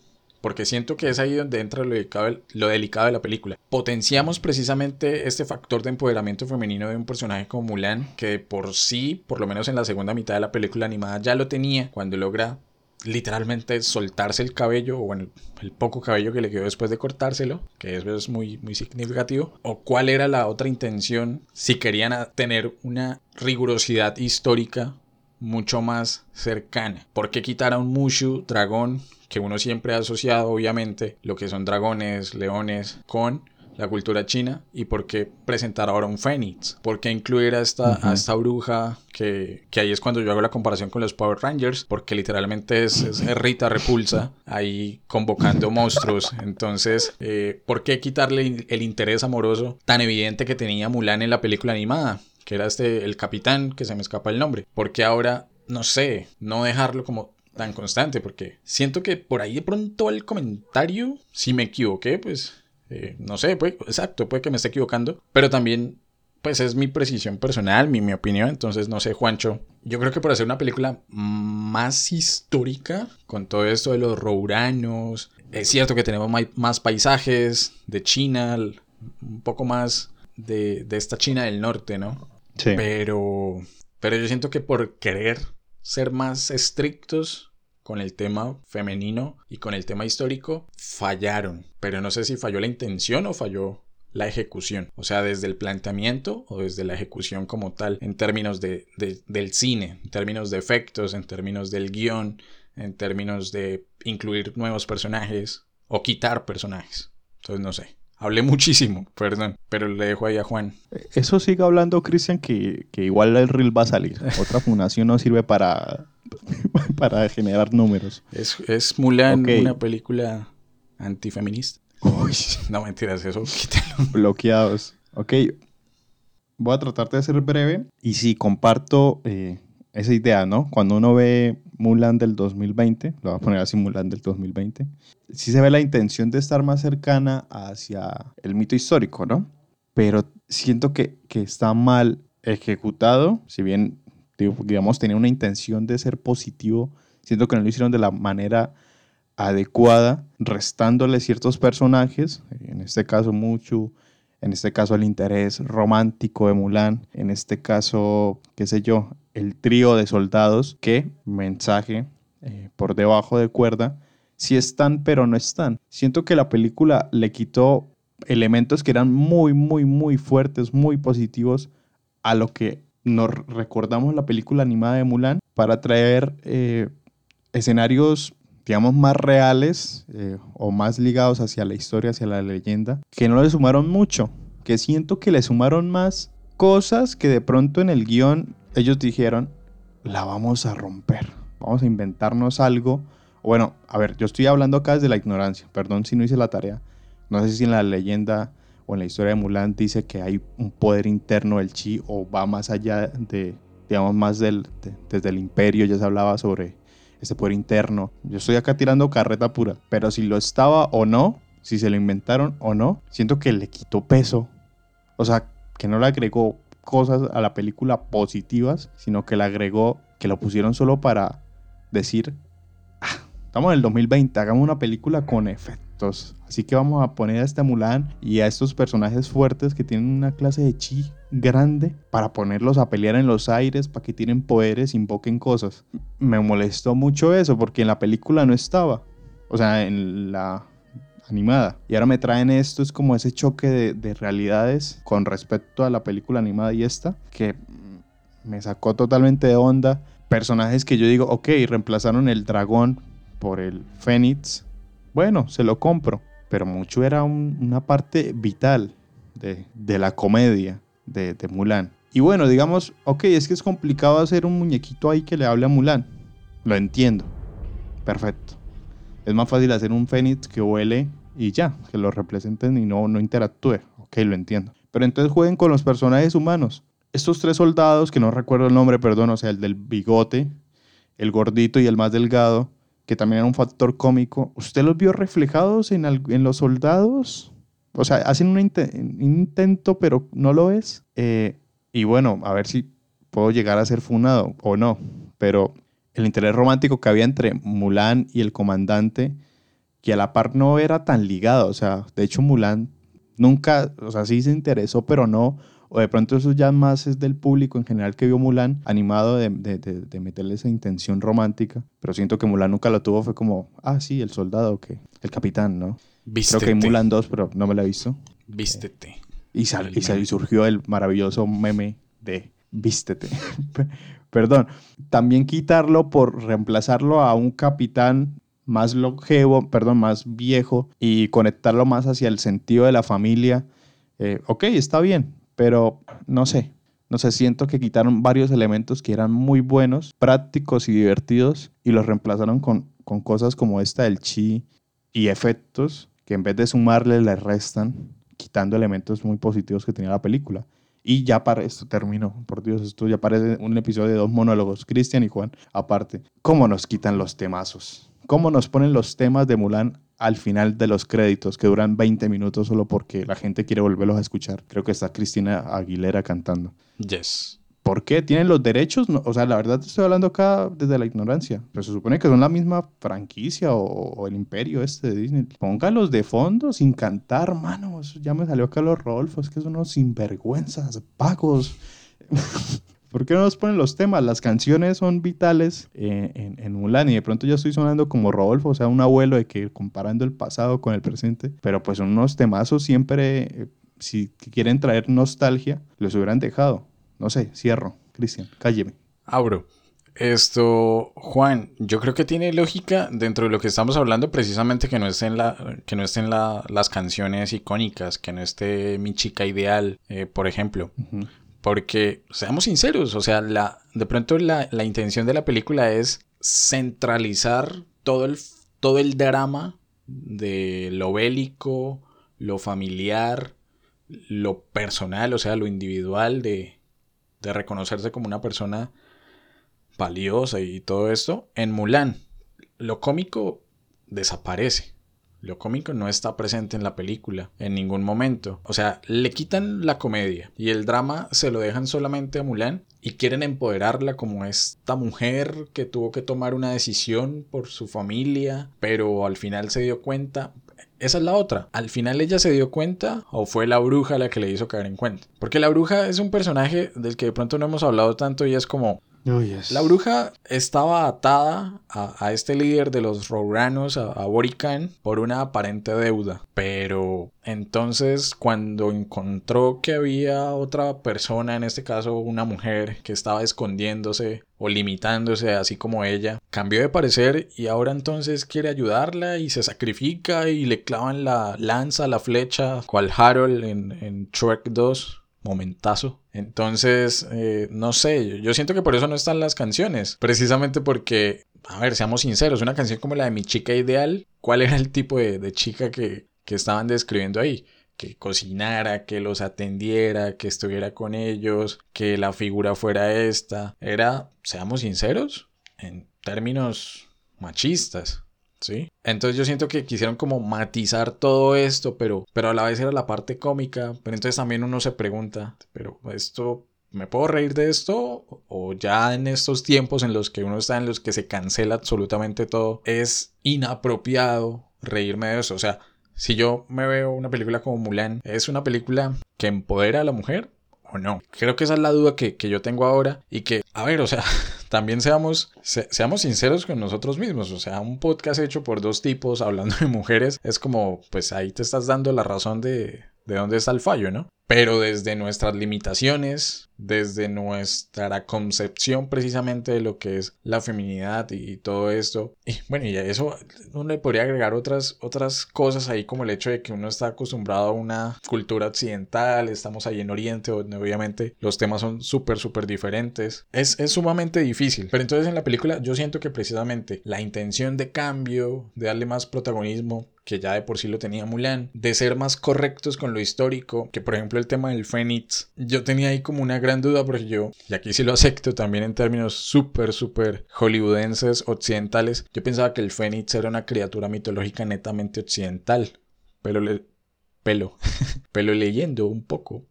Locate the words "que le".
16.31-16.49, 185.19-185.41, 213.39-213.67, 219.25-219.43, 265.23-265.45, 454.29-454.49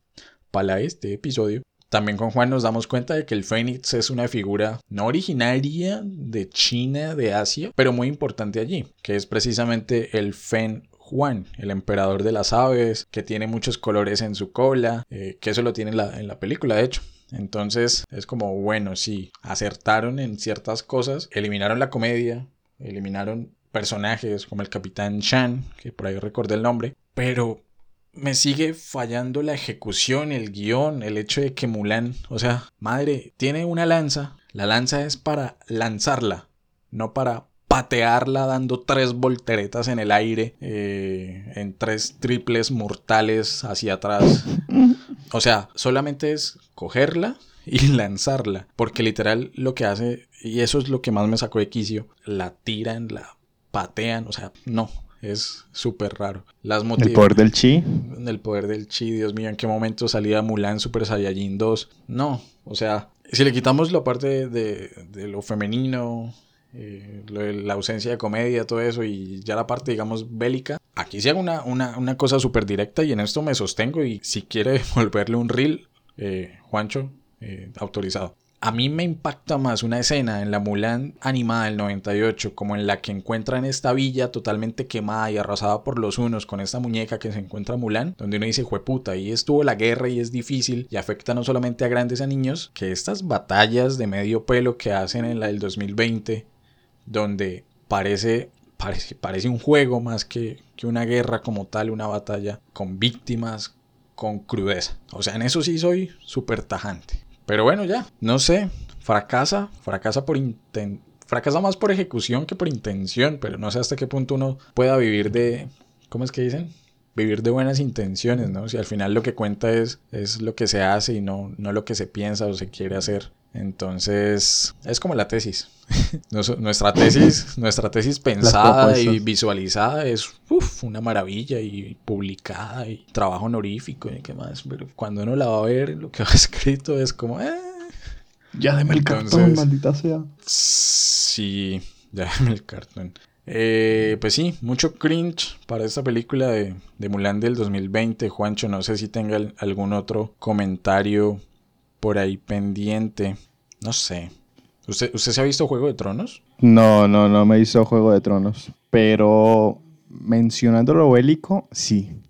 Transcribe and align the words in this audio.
para 0.50 0.80
este 0.80 1.12
episodio, 1.12 1.62
también 1.88 2.18
con 2.18 2.30
Juan 2.30 2.50
nos 2.50 2.64
damos 2.64 2.86
cuenta 2.86 3.14
de 3.14 3.24
que 3.24 3.34
el 3.34 3.44
Fénix 3.44 3.94
es 3.94 4.10
una 4.10 4.26
figura 4.26 4.80
no 4.88 5.06
originaria 5.06 6.00
de 6.04 6.48
China, 6.48 7.14
de 7.14 7.32
Asia, 7.32 7.70
pero 7.76 7.92
muy 7.92 8.08
importante 8.08 8.58
allí, 8.58 8.86
que 9.02 9.14
es 9.14 9.26
precisamente 9.26 10.18
el 10.18 10.34
Fen 10.34 10.88
Juan, 11.06 11.46
el 11.56 11.70
emperador 11.70 12.24
de 12.24 12.32
las 12.32 12.52
aves, 12.52 13.06
que 13.12 13.22
tiene 13.22 13.46
muchos 13.46 13.78
colores 13.78 14.22
en 14.22 14.34
su 14.34 14.50
cola, 14.50 15.04
eh, 15.08 15.38
que 15.40 15.50
eso 15.50 15.62
lo 15.62 15.72
tiene 15.72 15.92
en 15.92 15.96
la, 15.98 16.18
en 16.18 16.26
la 16.26 16.40
película, 16.40 16.74
de 16.74 16.82
hecho. 16.82 17.00
Entonces 17.30 18.04
es 18.10 18.26
como, 18.26 18.56
bueno, 18.56 18.96
sí, 18.96 19.30
acertaron 19.40 20.18
en 20.18 20.36
ciertas 20.36 20.82
cosas, 20.82 21.28
eliminaron 21.30 21.78
la 21.78 21.90
comedia, 21.90 22.48
eliminaron 22.80 23.52
personajes 23.70 24.46
como 24.46 24.62
el 24.62 24.68
capitán 24.68 25.20
Shan, 25.20 25.64
que 25.76 25.92
por 25.92 26.08
ahí 26.08 26.18
recordé 26.18 26.56
el 26.56 26.62
nombre, 26.62 26.96
pero 27.14 27.62
me 28.12 28.34
sigue 28.34 28.74
fallando 28.74 29.42
la 29.42 29.54
ejecución, 29.54 30.32
el 30.32 30.50
guion, 30.50 31.04
el 31.04 31.18
hecho 31.18 31.40
de 31.40 31.54
que 31.54 31.68
Mulan, 31.68 32.14
o 32.30 32.40
sea, 32.40 32.64
madre, 32.80 33.32
tiene 33.36 33.64
una 33.64 33.86
lanza, 33.86 34.38
la 34.50 34.66
lanza 34.66 35.04
es 35.04 35.16
para 35.16 35.56
lanzarla, 35.68 36.48
no 36.90 37.14
para 37.14 37.46
patearla 37.76 38.46
dando 38.46 38.80
tres 38.80 39.12
volteretas 39.12 39.88
en 39.88 39.98
el 39.98 40.10
aire, 40.10 40.54
eh, 40.62 41.52
en 41.56 41.74
tres 41.74 42.16
triples 42.20 42.70
mortales 42.70 43.64
hacia 43.64 43.94
atrás. 43.94 44.46
O 45.32 45.42
sea, 45.42 45.68
solamente 45.74 46.32
es 46.32 46.58
cogerla 46.74 47.36
y 47.66 47.88
lanzarla, 47.88 48.66
porque 48.76 49.02
literal 49.02 49.50
lo 49.54 49.74
que 49.74 49.84
hace, 49.84 50.26
y 50.42 50.60
eso 50.60 50.78
es 50.78 50.88
lo 50.88 51.02
que 51.02 51.10
más 51.10 51.28
me 51.28 51.36
sacó 51.36 51.58
de 51.58 51.68
quicio, 51.68 52.08
la 52.24 52.54
tiran, 52.54 53.08
la 53.08 53.36
patean, 53.72 54.26
o 54.26 54.32
sea, 54.32 54.52
no, 54.64 54.88
es 55.20 55.66
súper 55.72 56.14
raro. 56.14 56.46
Las 56.62 56.82
el 56.82 57.12
poder 57.12 57.34
del 57.34 57.52
chi. 57.52 57.84
El 58.26 58.40
poder 58.40 58.68
del 58.68 58.88
chi, 58.88 59.10
Dios 59.10 59.34
mío, 59.34 59.50
¿en 59.50 59.56
qué 59.56 59.66
momento 59.66 60.08
salía 60.08 60.40
Mulan 60.40 60.80
Super 60.80 61.04
Saiyajin 61.04 61.58
2? 61.58 61.90
No, 62.08 62.40
o 62.64 62.74
sea, 62.74 63.10
si 63.32 63.44
le 63.44 63.52
quitamos 63.52 63.92
la 63.92 64.02
parte 64.02 64.48
de, 64.48 65.28
lo 65.28 65.42
femenino, 65.42 66.32
eh, 66.78 67.22
la 67.28 67.74
ausencia 67.74 68.10
de 68.10 68.18
comedia, 68.18 68.66
todo 68.66 68.80
eso, 68.80 69.02
y 69.02 69.40
ya 69.40 69.56
la 69.56 69.66
parte, 69.66 69.92
digamos, 69.92 70.36
bélica, 70.36 70.78
aquí 70.94 71.20
sí 71.20 71.28
hago 71.28 71.40
una, 71.40 71.62
una, 71.62 72.16
cosa 72.16 72.38
súper 72.38 72.66
directa 72.66 73.02
y 73.02 73.12
en 73.12 73.20
esto 73.20 73.42
me 73.42 73.54
sostengo 73.54 74.04
y 74.04 74.20
si 74.22 74.42
quiere 74.42 74.80
volverle 74.94 75.36
un 75.36 75.48
reel, 75.48 75.88
eh, 76.16 76.58
Juancho, 76.62 77.10
eh, 77.40 77.70
autorizado. 77.76 78.34
A 78.58 78.72
mí 78.72 78.88
me 78.88 79.04
impacta 79.04 79.58
más 79.58 79.82
una 79.82 79.98
escena 80.00 80.40
en 80.40 80.50
la 80.50 80.58
Mulan 80.58 81.14
animada 81.20 81.66
del 81.66 81.76
98, 81.76 82.54
como 82.54 82.74
en 82.74 82.86
la 82.86 83.00
que 83.02 83.12
encuentran 83.12 83.66
esta 83.66 83.92
villa 83.92 84.32
totalmente 84.32 84.86
quemada 84.86 85.30
y 85.30 85.36
arrasada 85.36 85.84
por 85.84 85.98
los 85.98 86.18
unos 86.18 86.46
con 86.46 86.60
esta 86.60 86.80
muñeca 86.80 87.18
que 87.18 87.30
se 87.32 87.38
encuentra 87.38 87.76
Mulan, 87.76 88.14
donde 88.16 88.38
uno 88.38 88.46
dice, 88.46 88.62
jueputa, 88.62 89.12
ahí 89.12 89.30
estuvo 89.30 89.62
la 89.62 89.74
guerra 89.74 90.08
y 90.08 90.20
es 90.20 90.32
difícil 90.32 90.88
y 90.90 90.96
afecta 90.96 91.34
no 91.34 91.44
solamente 91.44 91.84
a 91.84 91.88
grandes 91.88 92.22
a 92.22 92.26
niños, 92.26 92.70
que 92.72 92.92
estas 92.92 93.26
batallas 93.26 93.98
de 93.98 94.06
medio 94.06 94.46
pelo 94.46 94.78
que 94.78 94.92
hacen 94.92 95.26
en 95.26 95.38
la 95.38 95.48
del 95.48 95.58
2020, 95.58 96.46
donde 97.06 97.64
parece 97.88 98.50
Parece, 98.76 99.14
parece, 99.14 99.48
un 99.48 99.58
juego 99.58 100.02
más 100.02 100.26
que, 100.26 100.62
que, 100.76 100.86
una 100.86 101.06
guerra 101.06 101.40
como 101.40 101.66
tal, 101.66 101.88
una 101.88 102.06
batalla 102.06 102.60
con 102.74 102.98
víctimas, 102.98 103.74
con 104.14 104.40
crudeza. 104.40 104.98
O 105.12 105.22
sea, 105.22 105.34
en 105.34 105.40
eso 105.40 105.62
sí 105.62 105.78
soy 105.78 106.10
súper 106.20 106.62
tajante. 106.62 107.24
Pero 107.46 107.64
bueno, 107.64 107.84
ya, 107.84 108.06
no 108.20 108.38
sé, 108.38 108.68
fracasa, 109.00 109.70
fracasa 109.80 110.26
por 110.26 110.36
inten 110.36 111.00
fracasa 111.26 111.60
más 111.60 111.76
por 111.76 111.90
ejecución 111.90 112.46
que 112.46 112.54
por 112.54 112.68
intención, 112.68 113.38
pero 113.40 113.58
no 113.58 113.70
sé 113.70 113.80
hasta 113.80 113.96
qué 113.96 114.06
punto 114.06 114.36
uno 114.36 114.58
pueda 114.74 114.96
vivir 114.96 115.32
de, 115.32 115.68
¿cómo 116.08 116.24
es 116.24 116.32
que 116.32 116.42
dicen? 116.42 116.72
Vivir 117.16 117.42
de 117.42 117.50
buenas 117.50 117.80
intenciones, 117.80 118.50
¿no? 118.50 118.68
Si 118.68 118.76
al 118.76 118.84
final 118.84 119.12
lo 119.14 119.22
que 119.22 119.34
cuenta 119.34 119.72
es, 119.72 120.00
es 120.12 120.40
lo 120.40 120.54
que 120.54 120.66
se 120.66 120.82
hace 120.82 121.14
y 121.14 121.20
no, 121.20 121.52
no 121.56 121.72
lo 121.72 121.84
que 121.84 121.94
se 121.94 122.06
piensa 122.06 122.46
o 122.46 122.54
se 122.54 122.68
quiere 122.68 122.96
hacer. 122.96 123.32
Entonces, 123.54 124.74
es 124.84 125.00
como 125.00 125.14
la 125.14 125.28
tesis. 125.28 125.68
nuestra 126.58 126.92
tesis, 126.92 127.56
nuestra 127.58 127.90
tesis 127.90 128.18
pensada 128.18 128.98
y 128.98 129.18
visualizada 129.20 130.04
es 130.04 130.34
una 130.82 131.00
maravilla 131.00 131.60
y 131.60 131.96
publicada 132.04 132.88
y 132.88 133.06
trabajo 133.12 133.46
honorífico 133.46 134.10
y 134.10 134.20
qué 134.20 134.34
más. 134.34 134.62
Pero 134.68 134.88
cuando 134.96 135.22
uno 135.22 135.36
la 135.36 135.46
va 135.46 135.58
a 135.58 135.62
ver, 135.62 135.90
lo 135.90 136.10
que 136.10 136.22
va 136.24 136.30
escrito 136.34 136.98
es 136.98 137.12
como, 137.12 137.40
eh. 137.40 137.54
Ya 138.58 138.74
deme 138.74 138.94
el 138.94 139.04
cartón, 139.04 139.54
maldita 139.54 139.94
sea. 139.94 140.24
Sí, 140.44 141.82
ya 142.12 142.30
deme 142.38 142.52
el 142.52 142.64
cartón. 142.64 143.12
Eh, 143.48 144.16
pues 144.20 144.34
sí, 144.34 144.56
mucho 144.60 144.94
cringe 144.94 145.56
para 145.66 145.84
esta 145.84 146.02
película 146.02 146.48
de, 146.48 146.74
de 146.98 147.08
Mulan 147.08 147.38
del 147.38 147.54
2020. 147.54 148.28
Juancho, 148.28 148.68
no 148.68 148.82
sé 148.82 148.96
si 148.96 149.08
tenga 149.08 149.38
algún 149.58 149.92
otro 149.92 150.34
comentario 150.38 151.40
por 152.00 152.18
ahí 152.18 152.38
pendiente. 152.38 153.36
No 153.82 153.92
sé. 153.92 154.30
¿Usted, 154.86 155.10
¿Usted 155.14 155.32
se 155.32 155.40
ha 155.40 155.44
visto 155.44 155.66
Juego 155.66 155.86
de 155.86 155.94
Tronos? 155.94 156.42
No, 156.60 157.08
no, 157.08 157.28
no 157.28 157.44
me 157.44 157.58
hizo 157.58 157.84
Juego 157.84 158.12
de 158.12 158.20
Tronos. 158.20 158.70
Pero 158.90 159.80
mencionando 160.08 160.94
lo 160.94 161.10
bélico, 161.10 161.68
sí. 161.72 162.22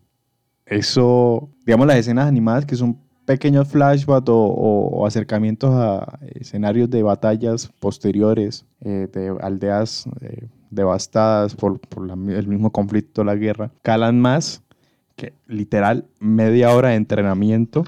Eso, 0.64 1.50
digamos, 1.64 1.86
las 1.86 1.96
escenas 1.96 2.26
animadas 2.26 2.64
que 2.66 2.76
son 2.76 2.98
pequeños 3.26 3.68
flashbacks 3.68 4.26
o, 4.28 5.04
acercamientos 5.06 5.70
a 5.74 6.18
escenarios 6.34 6.88
de 6.88 7.02
batallas 7.02 7.70
posteriores, 7.80 8.64
eh, 8.80 9.08
de 9.12 9.36
aldeas 9.40 10.06
eh, 10.20 10.48
devastadas 10.70 11.54
por, 11.54 11.80
el 12.28 12.46
mismo 12.46 12.70
conflicto, 12.70 13.24
la 13.24 13.34
guerra, 13.34 13.70
calan 13.82 14.20
más 14.20 14.62
que 15.16 15.34
literal 15.46 16.06
media 16.20 16.74
hora 16.74 16.90
de 16.90 16.96
entrenamiento 16.96 17.84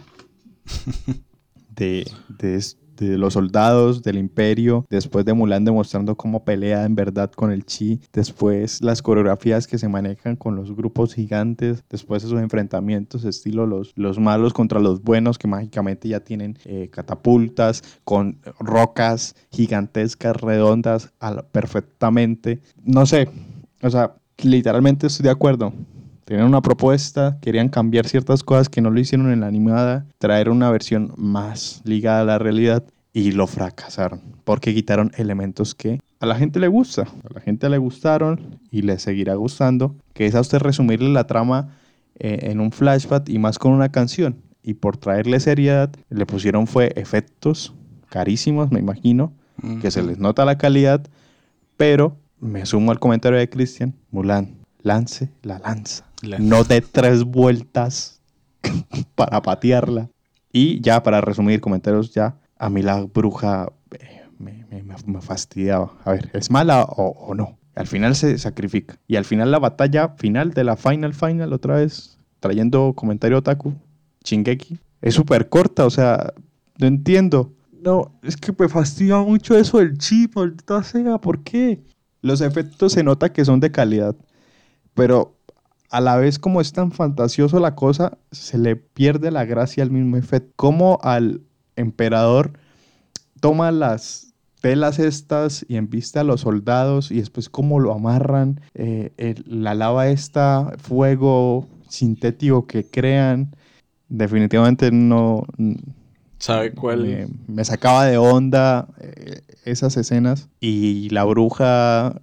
de, 1.77 2.11
de, 2.39 2.65
los 3.01 3.35
soldados 3.35 4.03
del 4.03 4.19
imperio, 4.19 4.87
después 4.91 5.25
de 5.25 5.33
Mulan 5.33 5.65
demostrando 5.65 6.17
cómo 6.17 6.45
pelea 6.45 6.85
en 6.85 6.95
verdad 6.95 7.31
con 7.31 7.53
el 7.53 7.65
chi, 7.65 8.01
después 8.13 8.83
las 8.83 9.03
coreografías 9.03 9.67
que 9.67 9.79
se 9.79 9.89
manejan 9.89 10.37
con 10.37 10.57
los 10.57 10.75
grupos 10.75 11.15
gigantes, 11.15 11.85
después 11.89 12.25
esos 12.25 12.41
enfrentamientos 12.41 13.25
estilo 13.25 13.67
los, 13.67 13.93
los 13.97 14.19
malos 14.19 14.53
contra 14.53 14.81
los 14.81 15.03
buenos 15.03 15.39
que 15.39 15.49
mágicamente 15.49 16.09
ya 16.09 16.21
tienen 16.21 16.59
eh, 16.65 16.89
catapultas 16.91 17.83
con 18.05 18.39
rocas 18.59 19.37
gigantescas, 19.51 20.37
redondas, 20.37 21.13
perfectamente. 21.53 22.61
No 22.85 23.07
sé, 23.07 23.29
o 23.83 23.91
sea, 23.91 24.15
literalmente 24.43 25.07
estoy 25.07 25.25
de 25.25 25.31
acuerdo 25.31 25.73
tenían 26.29 26.47
una 26.47 26.61
propuesta, 26.61 27.39
querían 27.41 27.71
cambiar 27.71 28.07
ciertas 28.07 28.43
cosas 28.43 28.69
que 28.69 28.83
no 28.83 28.91
lo 28.91 29.01
hicieron 29.01 29.33
en 29.33 29.41
la 29.41 29.47
animada, 29.47 30.05
traer 30.19 30.51
una 30.51 30.71
versión 30.71 31.15
más 31.17 31.81
ligada 31.85 32.21
a 32.21 32.25
la 32.25 32.39
realidad 32.39 32.85
y 33.15 33.33
lo 33.33 33.47
fracasaron 33.47 34.21
porque 34.45 34.75
quitaron 34.75 35.11
elementos 35.17 35.75
que 35.75 36.01
a 36.21 36.27
la 36.27 36.35
gente 36.35 36.61
le 36.61 36.69
gusta, 36.69 37.03
a 37.03 37.33
la 37.33 37.41
gente 37.41 37.71
le 37.71 37.79
gustaron 37.79 38.59
y 38.71 38.83
le 38.83 38.99
seguirá 38.99 39.37
gustando, 39.37 39.97
que 40.13 40.27
es 40.27 40.35
a 40.35 40.41
usted 40.41 40.59
resumirle 40.59 41.09
la 41.09 41.27
trama 41.27 41.71
eh, 42.19 42.41
en 42.43 42.61
un 42.61 42.73
flashback 42.73 43.31
y 43.31 43.39
más 43.39 43.59
con 43.59 43.73
una 43.73 43.89
canción. 43.91 44.37
y 44.63 44.75
por 44.75 44.99
traerle 44.99 45.41
seriedad 45.41 45.91
le 46.11 46.27
pusieron 46.27 46.67
fue 46.67 46.93
efectos 46.97 47.73
carísimos, 48.11 48.71
me 48.71 48.81
imagino, 48.81 49.33
que 49.81 49.91
se 49.91 50.03
les 50.03 50.19
nota 50.19 50.45
la 50.45 50.59
calidad, 50.59 51.07
pero 51.79 52.19
me 52.39 52.67
sumo 52.67 52.91
al 52.91 52.99
comentario 52.99 53.39
de 53.39 53.49
Cristian, 53.49 53.95
Mulan, 54.11 54.57
lance 54.83 55.31
la 55.43 55.59
lanza, 55.59 56.08
La- 56.23 56.39
no 56.39 56.65
de 56.65 56.81
tres 56.81 57.25
vueltas 57.25 58.21
para 59.15 59.41
patearla. 59.43 60.09
Y 60.53 60.81
ya 60.81 61.03
para 61.03 61.21
resumir 61.21 61.61
comentarios, 61.61 62.13
ya 62.13 62.37
a 62.59 62.71
mí 62.71 62.83
la 62.83 63.03
bruja 63.03 63.71
eh, 63.99 64.23
me, 64.39 64.65
me- 64.71 64.83
me- 64.83 64.95
me 65.07 65.21
fastidiaba. 65.21 65.93
A 66.05 66.13
ver, 66.13 66.31
¿es 66.35 66.51
mala 66.51 66.83
o, 66.85 67.11
o 67.11 67.35
no? 67.35 67.59
Al 67.75 67.87
final 67.87 68.17
se 68.17 68.37
sacrifica. 68.39 68.99
Y 69.07 69.17
al 69.17 69.25
final 69.25 69.51
la 69.53 69.59
batalla 69.61 70.09
final 70.17 70.51
de 70.53 70.65
la 70.65 70.77
final 70.77 71.15
final, 71.15 71.53
otra 71.53 71.77
vez 71.77 72.19
trayendo 72.41 72.93
comentario 72.95 73.39
otaku, 73.39 73.75
Shingeki, 74.25 74.79
es 75.01 75.15
súper 75.15 75.49
corta, 75.49 75.87
o 75.87 75.91
sea, 75.91 76.33
no 76.79 76.87
entiendo. 76.87 77.53
No, 77.81 78.19
es 78.23 78.37
que 78.37 78.53
me 78.59 78.69
fastidia 78.69 79.19
mucho 79.19 79.57
eso 79.57 79.79
del 79.79 79.97
chip, 79.99 80.35
maldita 80.35 80.83
sea, 80.83 81.19
¿por 81.19 81.43
qué? 81.45 81.81
Los 82.23 82.41
efectos 82.41 82.93
se 82.93 83.05
nota 83.05 83.33
que 83.33 83.45
son 83.45 83.61
de 83.61 83.71
calidad, 83.71 84.17
pero 84.95 85.38
a 85.91 86.01
la 86.01 86.17
vez 86.17 86.39
como 86.39 86.61
es 86.61 86.73
tan 86.73 86.93
fantasioso 86.93 87.61
la 87.61 87.75
cosa, 87.75 88.19
se 88.31 88.59
le 88.59 88.77
pierde 88.77 89.31
la 89.31 89.45
gracia 89.45 89.83
al 89.83 89.91
mismo 89.91 90.17
efecto. 90.17 90.53
Como 90.57 90.99
al 91.03 91.41
emperador 91.77 92.53
toma 93.41 93.71
las 93.73 94.35
telas 94.61 94.99
estas 94.99 95.65
y 95.69 95.77
embiste 95.77 96.19
a 96.19 96.25
los 96.25 96.41
soldados 96.43 97.11
y 97.11 97.19
después 97.21 97.49
cómo 97.49 97.79
lo 97.81 97.93
amarran, 97.95 98.61
eh, 98.75 99.13
el- 99.17 99.45
la 99.47 99.75
lava 99.75 100.09
esta, 100.09 100.73
fuego 100.79 101.67
sintético 101.89 102.67
que 102.67 102.85
crean, 102.85 103.55
definitivamente 104.09 104.91
no... 104.91 105.45
¿Sabe 106.39 106.73
cuál? 106.73 107.01
Me, 107.01 107.29
me 107.49 107.65
sacaba 107.65 108.05
de 108.07 108.17
onda 108.19 108.89
eh, 109.01 109.41
esas 109.65 109.97
escenas 109.97 110.49
y 110.61 111.09
la 111.11 111.25
bruja, 111.25 112.21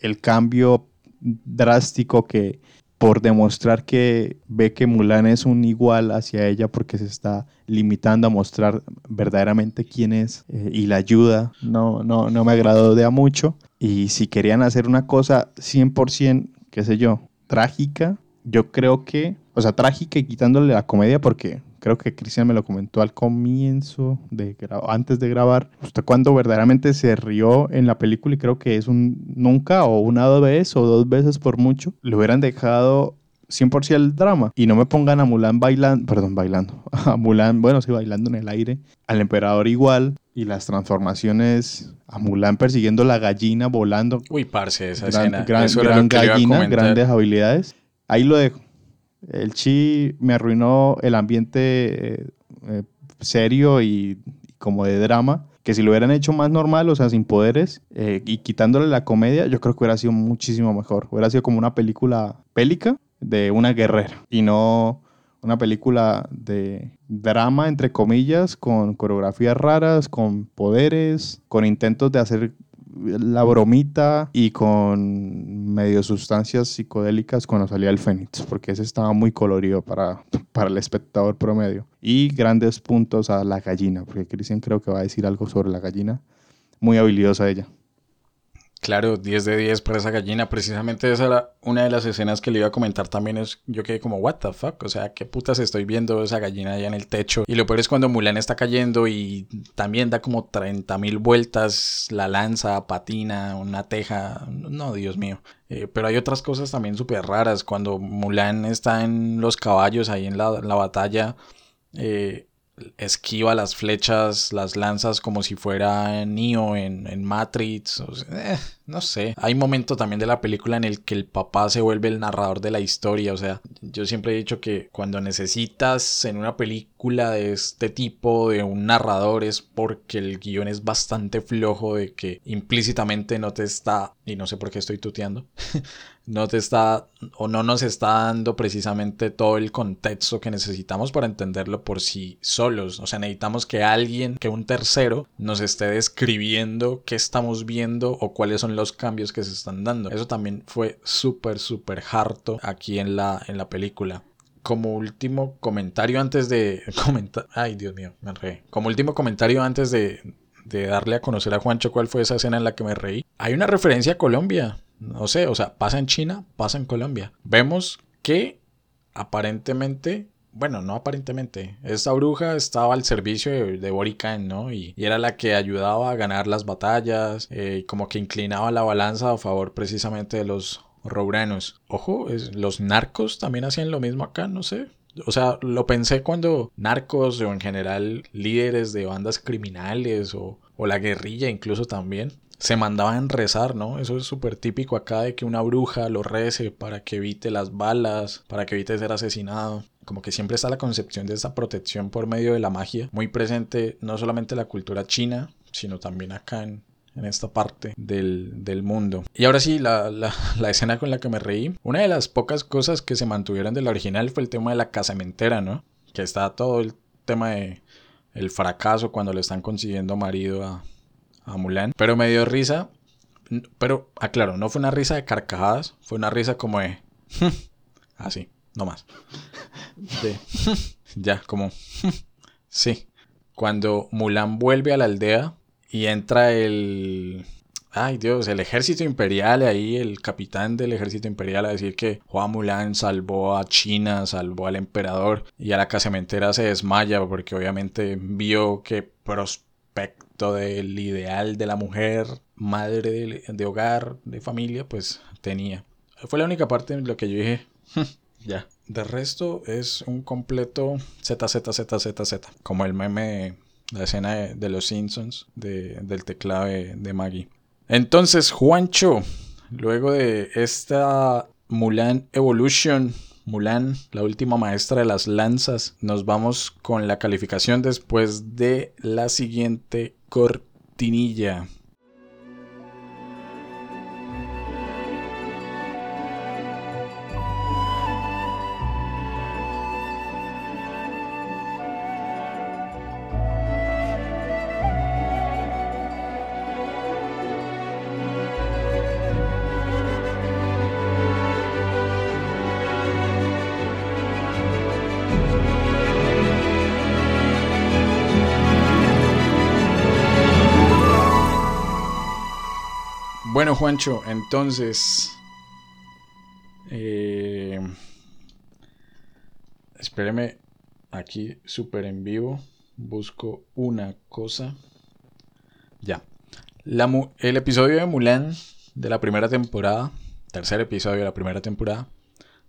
el 0.00 0.20
cambio 0.20 0.86
drástico 1.20 2.26
que 2.26 2.60
por 2.98 3.20
demostrar 3.20 3.84
que 3.84 4.38
ve 4.48 4.72
que 4.72 4.86
Mulan 4.86 5.26
es 5.26 5.44
un 5.44 5.64
igual 5.64 6.10
hacia 6.12 6.46
ella 6.46 6.68
porque 6.68 6.96
se 6.98 7.04
está 7.04 7.46
limitando 7.66 8.26
a 8.26 8.30
mostrar 8.30 8.82
verdaderamente 9.08 9.84
quién 9.84 10.12
es 10.12 10.44
eh, 10.48 10.70
y 10.72 10.86
la 10.86 10.96
ayuda, 10.96 11.52
no, 11.62 12.02
no, 12.02 12.30
no 12.30 12.44
me 12.44 12.52
agradó 12.52 12.94
de 12.94 13.04
a 13.04 13.10
mucho. 13.10 13.56
Y 13.78 14.08
si 14.08 14.26
querían 14.26 14.62
hacer 14.62 14.88
una 14.88 15.06
cosa 15.06 15.50
100%, 15.56 16.48
qué 16.70 16.84
sé 16.84 16.96
yo, 16.96 17.20
trágica, 17.46 18.16
yo 18.44 18.70
creo 18.70 19.04
que, 19.04 19.36
o 19.54 19.60
sea, 19.60 19.72
trágica 19.72 20.18
y 20.18 20.24
quitándole 20.24 20.72
la 20.72 20.86
comedia 20.86 21.20
porque 21.20 21.60
creo 21.78 21.98
que 21.98 22.14
Cristian 22.14 22.46
me 22.46 22.54
lo 22.54 22.64
comentó 22.64 23.02
al 23.02 23.12
comienzo, 23.14 24.18
de 24.30 24.56
antes 24.88 25.18
de 25.18 25.28
grabar, 25.28 25.70
usted 25.82 26.04
cuando 26.04 26.34
verdaderamente 26.34 26.94
se 26.94 27.16
rió 27.16 27.70
en 27.70 27.86
la 27.86 27.98
película 27.98 28.34
y 28.34 28.38
creo 28.38 28.58
que 28.58 28.76
es 28.76 28.88
un 28.88 29.22
nunca 29.34 29.84
o 29.84 30.00
una 30.00 30.28
vez 30.40 30.76
o 30.76 30.86
dos 30.86 31.08
veces 31.08 31.38
por 31.38 31.58
mucho, 31.58 31.94
le 32.02 32.16
hubieran 32.16 32.40
dejado 32.40 33.16
100% 33.48 33.94
el 33.94 34.16
drama 34.16 34.50
y 34.56 34.66
no 34.66 34.74
me 34.74 34.86
pongan 34.86 35.20
a 35.20 35.24
Mulan 35.24 35.60
bailando, 35.60 36.06
perdón, 36.06 36.34
bailando, 36.34 36.82
a 36.92 37.16
Mulan, 37.16 37.62
bueno, 37.62 37.80
sí, 37.80 37.92
bailando 37.92 38.28
en 38.30 38.36
el 38.36 38.48
aire, 38.48 38.78
al 39.06 39.20
emperador 39.20 39.68
igual 39.68 40.16
y 40.34 40.44
las 40.44 40.66
transformaciones 40.66 41.94
a 42.08 42.18
Mulan 42.18 42.56
persiguiendo 42.56 43.04
la 43.04 43.18
gallina 43.18 43.68
volando 43.68 44.20
Uy, 44.30 44.44
parce, 44.44 44.90
esa 44.90 45.06
gran, 45.08 45.34
escena. 45.34 45.44
gran- 45.44 45.74
lo 45.74 46.08
gallina, 46.08 46.66
grandes 46.66 47.08
habilidades. 47.08 47.74
Ahí 48.08 48.22
lo 48.24 48.36
dejo. 48.36 48.60
El 49.28 49.52
chi 49.54 50.16
me 50.20 50.34
arruinó 50.34 50.96
el 51.02 51.14
ambiente 51.14 51.60
eh, 52.14 52.26
eh, 52.68 52.82
serio 53.20 53.82
y, 53.82 54.18
como 54.58 54.84
de 54.84 54.98
drama. 54.98 55.46
Que 55.62 55.74
si 55.74 55.82
lo 55.82 55.90
hubieran 55.90 56.12
hecho 56.12 56.32
más 56.32 56.48
normal, 56.48 56.88
o 56.88 56.94
sea, 56.94 57.10
sin 57.10 57.24
poderes 57.24 57.82
eh, 57.94 58.22
y 58.24 58.38
quitándole 58.38 58.86
la 58.86 59.04
comedia, 59.04 59.46
yo 59.46 59.60
creo 59.60 59.74
que 59.74 59.82
hubiera 59.82 59.96
sido 59.96 60.12
muchísimo 60.12 60.72
mejor. 60.72 61.08
Hubiera 61.10 61.28
sido 61.28 61.42
como 61.42 61.58
una 61.58 61.74
película 61.74 62.36
bélica 62.54 62.96
de 63.18 63.50
una 63.50 63.72
guerrera 63.72 64.24
y 64.30 64.42
no 64.42 65.02
una 65.42 65.58
película 65.58 66.28
de 66.30 66.98
drama, 67.08 67.68
entre 67.68 67.92
comillas, 67.92 68.56
con 68.56 68.94
coreografías 68.94 69.56
raras, 69.56 70.08
con 70.08 70.46
poderes, 70.46 71.40
con 71.48 71.64
intentos 71.64 72.10
de 72.12 72.18
hacer 72.18 72.52
la 73.04 73.44
bromita 73.44 74.30
y 74.32 74.50
con 74.50 75.74
medio 75.74 76.02
sustancias 76.02 76.68
psicodélicas 76.68 77.46
cuando 77.46 77.68
salía 77.68 77.90
el 77.90 77.98
Fénix, 77.98 78.42
porque 78.42 78.72
ese 78.72 78.82
estaba 78.82 79.12
muy 79.12 79.32
colorido 79.32 79.82
para, 79.82 80.24
para 80.52 80.70
el 80.70 80.78
espectador 80.78 81.36
promedio. 81.36 81.86
Y 82.00 82.28
grandes 82.28 82.80
puntos 82.80 83.30
a 83.30 83.44
la 83.44 83.60
gallina, 83.60 84.04
porque 84.04 84.26
Cristian 84.26 84.60
creo 84.60 84.80
que 84.80 84.90
va 84.90 85.00
a 85.00 85.02
decir 85.02 85.26
algo 85.26 85.46
sobre 85.48 85.70
la 85.70 85.80
gallina. 85.80 86.20
Muy 86.80 86.98
habilidosa 86.98 87.48
ella. 87.48 87.66
Claro, 88.86 89.16
10 89.16 89.44
de 89.46 89.56
10 89.56 89.80
para 89.80 89.98
esa 89.98 90.12
gallina. 90.12 90.48
Precisamente 90.48 91.10
esa 91.10 91.24
era 91.24 91.50
una 91.60 91.82
de 91.82 91.90
las 91.90 92.06
escenas 92.06 92.40
que 92.40 92.52
le 92.52 92.60
iba 92.60 92.68
a 92.68 92.70
comentar 92.70 93.08
también. 93.08 93.36
Es, 93.36 93.60
yo 93.66 93.82
quedé 93.82 93.98
como, 93.98 94.18
what 94.18 94.36
the 94.36 94.52
fuck? 94.52 94.80
O 94.84 94.88
sea, 94.88 95.12
¿qué 95.12 95.26
putas 95.26 95.58
estoy 95.58 95.84
viendo 95.84 96.22
esa 96.22 96.38
gallina 96.38 96.74
allá 96.74 96.86
en 96.86 96.94
el 96.94 97.08
techo? 97.08 97.42
Y 97.48 97.56
lo 97.56 97.66
peor 97.66 97.80
es 97.80 97.88
cuando 97.88 98.08
Mulan 98.08 98.36
está 98.36 98.54
cayendo 98.54 99.08
y 99.08 99.48
también 99.74 100.08
da 100.08 100.22
como 100.22 100.44
30 100.44 100.98
mil 100.98 101.18
vueltas, 101.18 102.06
la 102.12 102.28
lanza, 102.28 102.86
patina, 102.86 103.56
una 103.56 103.88
teja. 103.88 104.46
No, 104.48 104.92
Dios 104.92 105.16
mío. 105.16 105.42
Eh, 105.68 105.88
pero 105.88 106.06
hay 106.06 106.16
otras 106.16 106.40
cosas 106.40 106.70
también 106.70 106.96
súper 106.96 107.26
raras. 107.26 107.64
Cuando 107.64 107.98
Mulan 107.98 108.66
está 108.66 109.02
en 109.02 109.40
los 109.40 109.56
caballos 109.56 110.10
ahí 110.10 110.28
en 110.28 110.38
la, 110.38 110.60
la 110.60 110.76
batalla, 110.76 111.34
eh, 111.94 112.46
esquiva 112.98 113.54
las 113.54 113.74
flechas, 113.74 114.52
las 114.52 114.76
lanzas 114.76 115.20
como 115.20 115.42
si 115.42 115.54
fuera 115.56 116.24
Neo 116.26 116.76
en, 116.76 117.06
en 117.06 117.24
Matrix. 117.24 118.02
eh, 118.30 118.58
no 118.86 119.00
sé. 119.00 119.34
Hay 119.38 119.54
momento 119.54 119.96
también 119.96 120.20
de 120.20 120.26
la 120.26 120.40
película 120.40 120.76
en 120.76 120.84
el 120.84 121.02
que 121.02 121.14
el 121.14 121.24
papá 121.24 121.68
se 121.70 121.80
vuelve 121.80 122.08
el 122.08 122.20
narrador 122.20 122.60
de 122.60 122.70
la 122.70 122.80
historia. 122.80 123.32
O 123.32 123.36
sea, 123.36 123.60
yo 123.80 124.06
siempre 124.06 124.32
he 124.32 124.36
dicho 124.36 124.60
que 124.60 124.88
cuando 124.92 125.20
necesitas 125.20 126.24
en 126.24 126.36
una 126.36 126.56
película 126.56 127.30
de 127.30 127.52
este 127.52 127.88
tipo 127.88 128.50
de 128.50 128.62
un 128.62 128.86
narrador 128.86 129.44
es 129.44 129.62
porque 129.62 130.18
el 130.18 130.38
guion 130.38 130.68
es 130.68 130.84
bastante 130.84 131.40
flojo 131.40 131.96
de 131.96 132.12
que 132.12 132.40
implícitamente 132.44 133.38
no 133.38 133.52
te 133.52 133.64
está, 133.64 134.14
y 134.24 134.36
no 134.36 134.46
sé 134.46 134.56
por 134.56 134.70
qué 134.70 134.78
estoy 134.78 134.98
tuteando, 134.98 135.46
no 136.26 136.48
te 136.48 136.56
está 136.56 137.06
o 137.36 137.48
no 137.48 137.62
nos 137.62 137.82
está 137.82 138.24
dando 138.24 138.56
precisamente 138.56 139.30
todo 139.30 139.56
el 139.56 139.72
contexto 139.72 140.40
que 140.40 140.50
necesitamos 140.50 141.12
para 141.12 141.26
entenderlo 141.26 141.82
por 141.82 142.00
sí 142.00 142.38
solos. 142.40 143.00
O 143.00 143.06
sea, 143.06 143.18
necesitamos 143.18 143.64
que 143.64 143.82
alguien, 143.82 144.36
que 144.36 144.48
un 144.48 144.66
tercero, 144.66 145.28
nos 145.38 145.60
esté 145.60 145.86
describiendo 145.86 147.02
qué 147.06 147.14
estamos 147.14 147.64
viendo 147.64 148.12
o 148.12 148.34
cuáles 148.34 148.60
son 148.60 148.76
los 148.76 148.92
cambios 148.92 149.32
que 149.32 149.44
se 149.44 149.52
están 149.52 149.84
dando. 149.84 150.10
Eso 150.10 150.26
también 150.26 150.64
fue 150.66 150.98
súper, 151.04 151.58
súper 151.58 152.02
harto 152.10 152.58
aquí 152.62 152.98
en 152.98 153.16
la, 153.16 153.40
en 153.46 153.56
la 153.56 153.68
película. 153.68 154.24
Como 154.62 154.94
último 154.94 155.56
comentario 155.60 156.20
antes 156.20 156.48
de 156.48 156.82
comentar... 157.04 157.46
Ay, 157.54 157.76
Dios 157.76 157.94
mío, 157.94 158.14
me 158.20 158.30
enredé. 158.30 158.64
Como 158.70 158.88
último 158.88 159.14
comentario 159.14 159.62
antes 159.62 159.92
de, 159.92 160.34
de 160.64 160.86
darle 160.86 161.14
a 161.14 161.20
conocer 161.20 161.54
a 161.54 161.60
Juancho 161.60 161.92
cuál 161.92 162.08
fue 162.08 162.22
esa 162.22 162.34
escena 162.34 162.56
en 162.56 162.64
la 162.64 162.74
que 162.74 162.82
me 162.82 162.96
reí. 162.96 163.24
Hay 163.38 163.54
una 163.54 163.68
referencia 163.68 164.14
a 164.14 164.18
Colombia. 164.18 164.78
No 164.98 165.28
sé, 165.28 165.46
o 165.46 165.54
sea, 165.54 165.74
pasa 165.74 165.98
en 165.98 166.06
China, 166.06 166.44
pasa 166.56 166.78
en 166.78 166.86
Colombia. 166.86 167.32
Vemos 167.44 168.00
que 168.22 168.60
aparentemente, 169.14 170.28
bueno, 170.52 170.82
no 170.82 170.94
aparentemente, 170.94 171.76
esta 171.82 172.12
bruja 172.12 172.56
estaba 172.56 172.94
al 172.94 173.04
servicio 173.04 173.52
de, 173.52 173.78
de 173.78 173.90
Borican, 173.90 174.48
¿no? 174.48 174.72
Y, 174.72 174.94
era 174.96 175.18
la 175.18 175.36
que 175.36 175.54
ayudaba 175.54 176.10
a 176.10 176.16
ganar 176.16 176.46
las 176.46 176.64
batallas, 176.64 177.48
eh, 177.50 177.84
como 177.86 178.08
que 178.08 178.18
inclinaba 178.18 178.70
la 178.70 178.82
balanza 178.82 179.32
a 179.32 179.38
favor 179.38 179.74
precisamente 179.74 180.38
de 180.38 180.44
los 180.44 180.84
rouranos. 181.04 181.80
Ojo, 181.88 182.26
los 182.52 182.80
narcos 182.80 183.38
también 183.38 183.64
hacían 183.64 183.90
lo 183.90 184.00
mismo 184.00 184.24
acá, 184.24 184.48
no 184.48 184.62
sé. 184.62 184.88
O 185.24 185.32
sea, 185.32 185.58
lo 185.62 185.86
pensé 185.86 186.22
cuando 186.22 186.72
narcos 186.76 187.40
o 187.40 187.52
en 187.52 187.60
general 187.60 188.24
líderes 188.32 188.92
de 188.92 189.06
bandas 189.06 189.38
criminales 189.38 190.34
o 190.34 190.58
la 190.78 190.98
guerrilla 190.98 191.48
incluso 191.48 191.86
también 191.86 192.32
se 192.58 192.76
mandaban 192.76 193.28
rezar, 193.28 193.74
¿no? 193.74 193.98
Eso 193.98 194.16
es 194.16 194.24
súper 194.24 194.56
típico 194.56 194.96
acá 194.96 195.22
de 195.22 195.34
que 195.34 195.44
una 195.44 195.60
bruja 195.60 196.08
lo 196.08 196.22
rece 196.22 196.70
para 196.70 197.02
que 197.04 197.16
evite 197.16 197.50
las 197.50 197.76
balas, 197.76 198.44
para 198.48 198.66
que 198.66 198.74
evite 198.74 198.98
ser 198.98 199.12
asesinado. 199.12 199.84
Como 200.04 200.22
que 200.22 200.32
siempre 200.32 200.54
está 200.54 200.70
la 200.70 200.78
concepción 200.78 201.26
de 201.26 201.34
esa 201.34 201.54
protección 201.54 202.10
por 202.10 202.26
medio 202.26 202.54
de 202.54 202.60
la 202.60 202.70
magia, 202.70 203.08
muy 203.12 203.28
presente 203.28 203.98
no 204.00 204.16
solamente 204.16 204.54
en 204.54 204.58
la 204.58 204.66
cultura 204.66 205.06
china, 205.06 205.50
sino 205.72 205.98
también 205.98 206.32
acá 206.32 206.62
en, 206.62 206.82
esta 207.24 207.48
parte 207.48 207.94
del, 207.96 208.82
mundo. 208.82 209.24
Y 209.34 209.46
ahora 209.46 209.58
sí, 209.58 209.78
la 209.80 210.32
escena 210.68 210.98
con 210.98 211.10
la 211.10 211.18
que 211.18 211.30
me 211.30 211.38
reí. 211.38 211.74
Una 211.82 212.00
de 212.00 212.08
las 212.08 212.28
pocas 212.28 212.62
cosas 212.62 213.00
que 213.00 213.16
se 213.16 213.24
mantuvieron 213.24 213.72
de 213.72 213.80
la 213.80 213.90
original 213.90 214.28
fue 214.30 214.42
el 214.42 214.50
tema 214.50 214.70
de 214.70 214.76
la 214.76 214.90
casamentera, 214.90 215.62
¿no? 215.62 215.82
Que 216.12 216.20
está 216.20 216.50
todo 216.50 216.80
el 216.80 216.92
tema 217.24 217.50
de 217.50 217.82
el 218.34 218.50
fracaso 218.50 219.12
cuando 219.12 219.32
le 219.32 219.40
están 219.40 219.62
consiguiendo 219.62 220.14
marido 220.14 220.62
a, 220.62 220.84
a 221.46 221.56
Mulan. 221.56 221.92
Pero 221.96 222.16
me 222.16 222.28
dio 222.28 222.44
risa. 222.44 222.90
Pero, 223.78 224.10
aclaro, 224.20 224.56
no 224.56 224.68
fue 224.68 224.80
una 224.80 224.90
risa 224.90 225.14
de 225.14 225.24
carcajadas, 225.24 225.94
fue 226.02 226.18
una 226.18 226.30
risa 226.30 226.56
como 226.56 226.80
de... 226.80 226.98
Así, 228.16 228.50
no 228.74 228.86
más. 228.86 229.06
de 230.22 230.36
ya, 231.14 231.40
como 231.46 231.70
sí. 232.68 233.06
Cuando 233.54 234.08
Mulan 234.10 234.58
vuelve 234.58 234.92
a 234.92 234.96
la 234.96 235.04
aldea 235.04 235.54
y 235.88 236.06
entra 236.06 236.52
el 236.52 237.46
ay 237.96 238.18
Dios, 238.18 238.46
el 238.48 238.60
ejército 238.60 239.04
imperial 239.04 239.62
ahí, 239.62 239.96
el 239.96 240.20
capitán 240.20 240.76
del 240.76 240.92
ejército 240.92 241.28
imperial 241.28 241.64
a 241.64 241.70
decir 241.70 241.96
que 241.96 242.20
Juan 242.26 242.50
Mulan 242.50 242.94
salvó 242.94 243.56
a 243.56 243.64
China, 243.64 244.26
salvó 244.26 244.66
al 244.66 244.76
emperador 244.76 245.44
y 245.58 245.72
a 245.72 245.78
la 245.78 245.88
casamentera 245.88 246.52
se 246.52 246.64
desmaya 246.64 247.24
porque 247.26 247.54
obviamente 247.54 248.18
vio 248.20 248.82
que 248.82 249.02
prospecto 249.02 250.25
del 250.36 250.98
ideal 250.98 251.56
de 251.56 251.66
la 251.66 251.76
mujer, 251.76 252.26
madre 252.54 253.10
de, 253.10 253.44
de 253.46 253.66
hogar, 253.66 254.16
de 254.24 254.40
familia, 254.40 254.88
pues 254.88 255.20
tenía. 255.40 255.84
Fue 256.28 256.38
la 256.38 256.44
única 256.44 256.68
parte 256.68 256.94
en 256.94 257.06
la 257.06 257.16
que 257.16 257.28
yo 257.28 257.36
dije, 257.36 257.66
ya. 258.44 258.66
De 258.88 259.04
resto 259.04 259.62
es 259.66 260.02
un 260.02 260.22
completo 260.22 260.96
ZZZZZ, 261.22 262.34
como 262.62 262.84
el 262.84 262.94
meme, 262.94 263.56
la 263.92 264.04
escena 264.04 264.34
de, 264.34 264.68
los 264.68 264.86
Simpsons 264.86 265.46
del 265.54 266.24
teclado 266.24 266.66
de, 266.66 267.12
Maggie. 267.12 267.48
Entonces, 267.88 268.50
Juancho, 268.50 269.22
luego 269.70 270.12
de 270.12 270.50
esta 270.54 271.48
Mulan 271.68 272.28
Evolution, 272.32 273.12
Mulan, 273.44 273.96
la 274.12 274.22
última 274.22 274.56
maestra 274.56 275.00
de 275.00 275.06
las 275.06 275.26
lanzas, 275.26 275.96
nos 276.00 276.24
vamos 276.24 276.70
con 276.82 277.06
la 277.06 277.18
calificación 277.18 277.82
después 277.82 278.56
de 278.56 278.92
la 278.98 279.28
siguiente 279.28 280.15
cortinilla. 280.28 281.66
Juancho, 313.76 314.22
entonces. 314.26 315.36
Eh, 316.90 317.78
espéreme 319.98 320.56
aquí 321.10 321.58
súper 321.66 322.06
en 322.06 322.24
vivo. 322.24 322.58
Busco 322.96 323.64
una 323.74 324.16
cosa. 324.30 324.74
Ya. 326.00 326.22
el 326.86 327.56
episodio 327.58 327.96
de 327.96 328.06
Mulan 328.06 328.54
de 328.94 329.10
la 329.10 329.20
primera 329.20 329.48
temporada, 329.50 330.10
tercer 330.52 330.80
episodio 330.80 331.18
de 331.18 331.24
la 331.24 331.34
primera 331.34 331.60
temporada, 331.60 332.08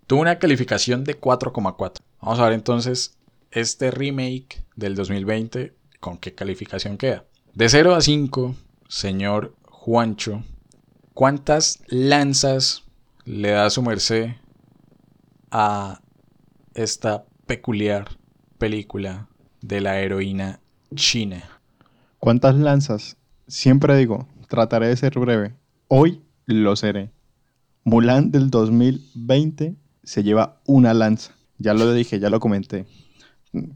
tuvo 0.07 0.19
una 0.19 0.39
calificación 0.39 1.05
de 1.05 1.17
4,4. 1.19 2.01
Vamos 2.21 2.39
a 2.39 2.43
ver 2.43 2.53
entonces 2.53 3.17
este 3.51 3.91
remake 3.91 4.61
del 4.75 4.95
2020 4.95 5.73
con 6.01 6.17
qué 6.17 6.35
calificación 6.35 6.97
queda. 6.97 7.23
De 7.53 7.69
0 7.69 7.95
a 7.95 8.01
5, 8.01 8.55
señor 8.89 9.55
Juancho, 9.63 10.43
¿Cuántas 11.17 11.81
lanzas 11.87 12.83
le 13.25 13.49
da 13.49 13.71
su 13.71 13.81
merced 13.81 14.33
a 15.49 15.99
esta 16.75 17.25
peculiar 17.47 18.19
película 18.59 19.27
de 19.61 19.81
la 19.81 19.99
heroína 19.99 20.59
china? 20.93 21.41
¿Cuántas 22.19 22.53
lanzas? 22.53 23.17
Siempre 23.47 23.97
digo, 23.97 24.27
trataré 24.47 24.89
de 24.89 24.95
ser 24.95 25.17
breve. 25.17 25.55
Hoy 25.87 26.21
lo 26.45 26.75
seré. 26.75 27.09
Mulan 27.83 28.29
del 28.29 28.51
2020 28.51 29.75
se 30.03 30.21
lleva 30.21 30.61
una 30.67 30.93
lanza. 30.93 31.31
Ya 31.57 31.73
lo 31.73 31.91
dije, 31.93 32.19
ya 32.19 32.29
lo 32.29 32.39
comenté. 32.39 32.85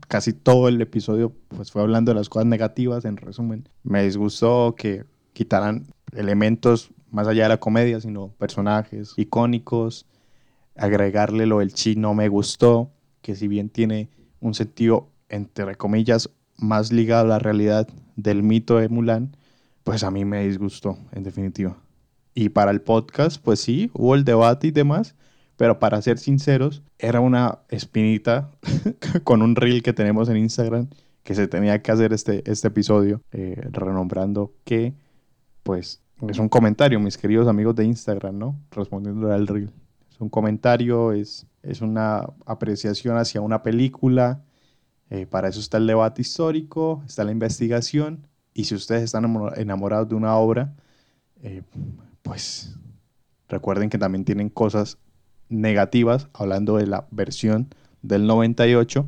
Casi 0.08 0.34
todo 0.34 0.68
el 0.68 0.80
episodio 0.80 1.36
pues, 1.48 1.72
fue 1.72 1.82
hablando 1.82 2.12
de 2.12 2.20
las 2.20 2.30
cosas 2.30 2.46
negativas, 2.46 3.04
en 3.04 3.18
resumen. 3.18 3.68
Me 3.82 4.04
disgustó 4.04 4.76
que 4.78 5.06
quitaran 5.34 5.88
elementos 6.14 6.92
más 7.12 7.28
allá 7.28 7.44
de 7.44 7.50
la 7.50 7.60
comedia, 7.60 8.00
sino 8.00 8.30
personajes 8.30 9.14
icónicos. 9.18 10.06
Agregarle 10.76 11.46
lo 11.46 11.60
del 11.60 11.74
chi 11.74 11.96
no 11.96 12.14
me 12.14 12.30
gustó, 12.30 12.90
que 13.22 13.36
si 13.36 13.48
bien 13.48 13.70
tiene 13.70 14.10
un 14.40 14.54
sentido, 14.54 15.10
entre 15.30 15.76
comillas, 15.76 16.30
más 16.58 16.92
ligado 16.92 17.26
a 17.26 17.30
la 17.30 17.40
realidad 17.40 17.88
del 18.16 18.44
mito 18.44 18.78
de 18.78 18.90
Mulan, 18.90 19.36
pues 19.84 20.04
a 20.04 20.12
mí 20.12 20.26
me 20.26 20.48
disgustó, 20.48 20.98
en 21.12 21.24
definitiva. 21.24 21.78
Y 22.34 22.50
para 22.50 22.72
el 22.72 22.82
podcast, 22.82 23.42
pues 23.44 23.60
sí, 23.60 23.92
hubo 23.94 24.16
el 24.16 24.24
debate 24.24 24.68
y 24.68 24.72
demás, 24.72 25.16
pero 25.58 25.80
para 25.80 26.02
ser 26.02 26.18
sinceros, 26.18 26.82
era 26.98 27.20
una 27.20 27.60
espinita 27.70 28.52
con 29.24 29.42
un 29.42 29.56
reel 29.56 29.84
que 29.84 29.94
tenemos 29.94 30.30
en 30.30 30.38
Instagram 30.38 30.88
que 31.24 31.36
se 31.36 31.48
tenía 31.48 31.82
que 31.82 31.92
hacer 31.92 32.14
este, 32.14 32.50
este 32.50 32.70
episodio, 32.70 33.22
eh, 33.32 33.62
renombrando 33.72 34.54
que, 34.64 34.94
pues, 35.64 36.02
es 36.30 36.38
un 36.38 36.50
comentario, 36.50 37.00
mis 37.00 37.18
queridos 37.18 37.48
amigos 37.48 37.76
de 37.76 37.86
Instagram, 37.86 38.38
¿no? 38.38 38.60
Respondiendo 38.72 39.32
al 39.32 39.48
reel. 39.48 39.72
Es 40.12 40.22
un 40.22 40.30
comentario, 40.30 41.12
es, 41.14 41.48
es 41.64 41.82
una 41.82 42.28
apreciación 42.46 43.18
hacia 43.18 43.42
una 43.42 43.64
película. 43.64 44.44
Eh, 45.10 45.26
para 45.26 45.50
eso 45.50 45.60
está 45.60 45.78
el 45.78 45.88
debate 45.88 46.22
histórico, 46.22 47.04
está 47.08 47.24
la 47.24 47.32
investigación. 47.32 48.28
Y 48.54 48.66
si 48.66 48.76
ustedes 48.76 49.04
están 49.04 49.26
enamorados 49.56 50.10
de 50.10 50.16
una 50.16 50.36
obra, 50.36 50.76
eh, 51.42 51.64
pues 52.22 52.78
recuerden 53.48 53.90
que 53.90 53.98
también 53.98 54.26
tienen 54.26 54.50
cosas 54.50 54.98
negativas, 55.50 56.28
hablando 56.34 56.78
de 56.78 56.88
la 56.88 57.08
versión 57.12 57.74
del 58.02 58.28
98, 58.28 59.08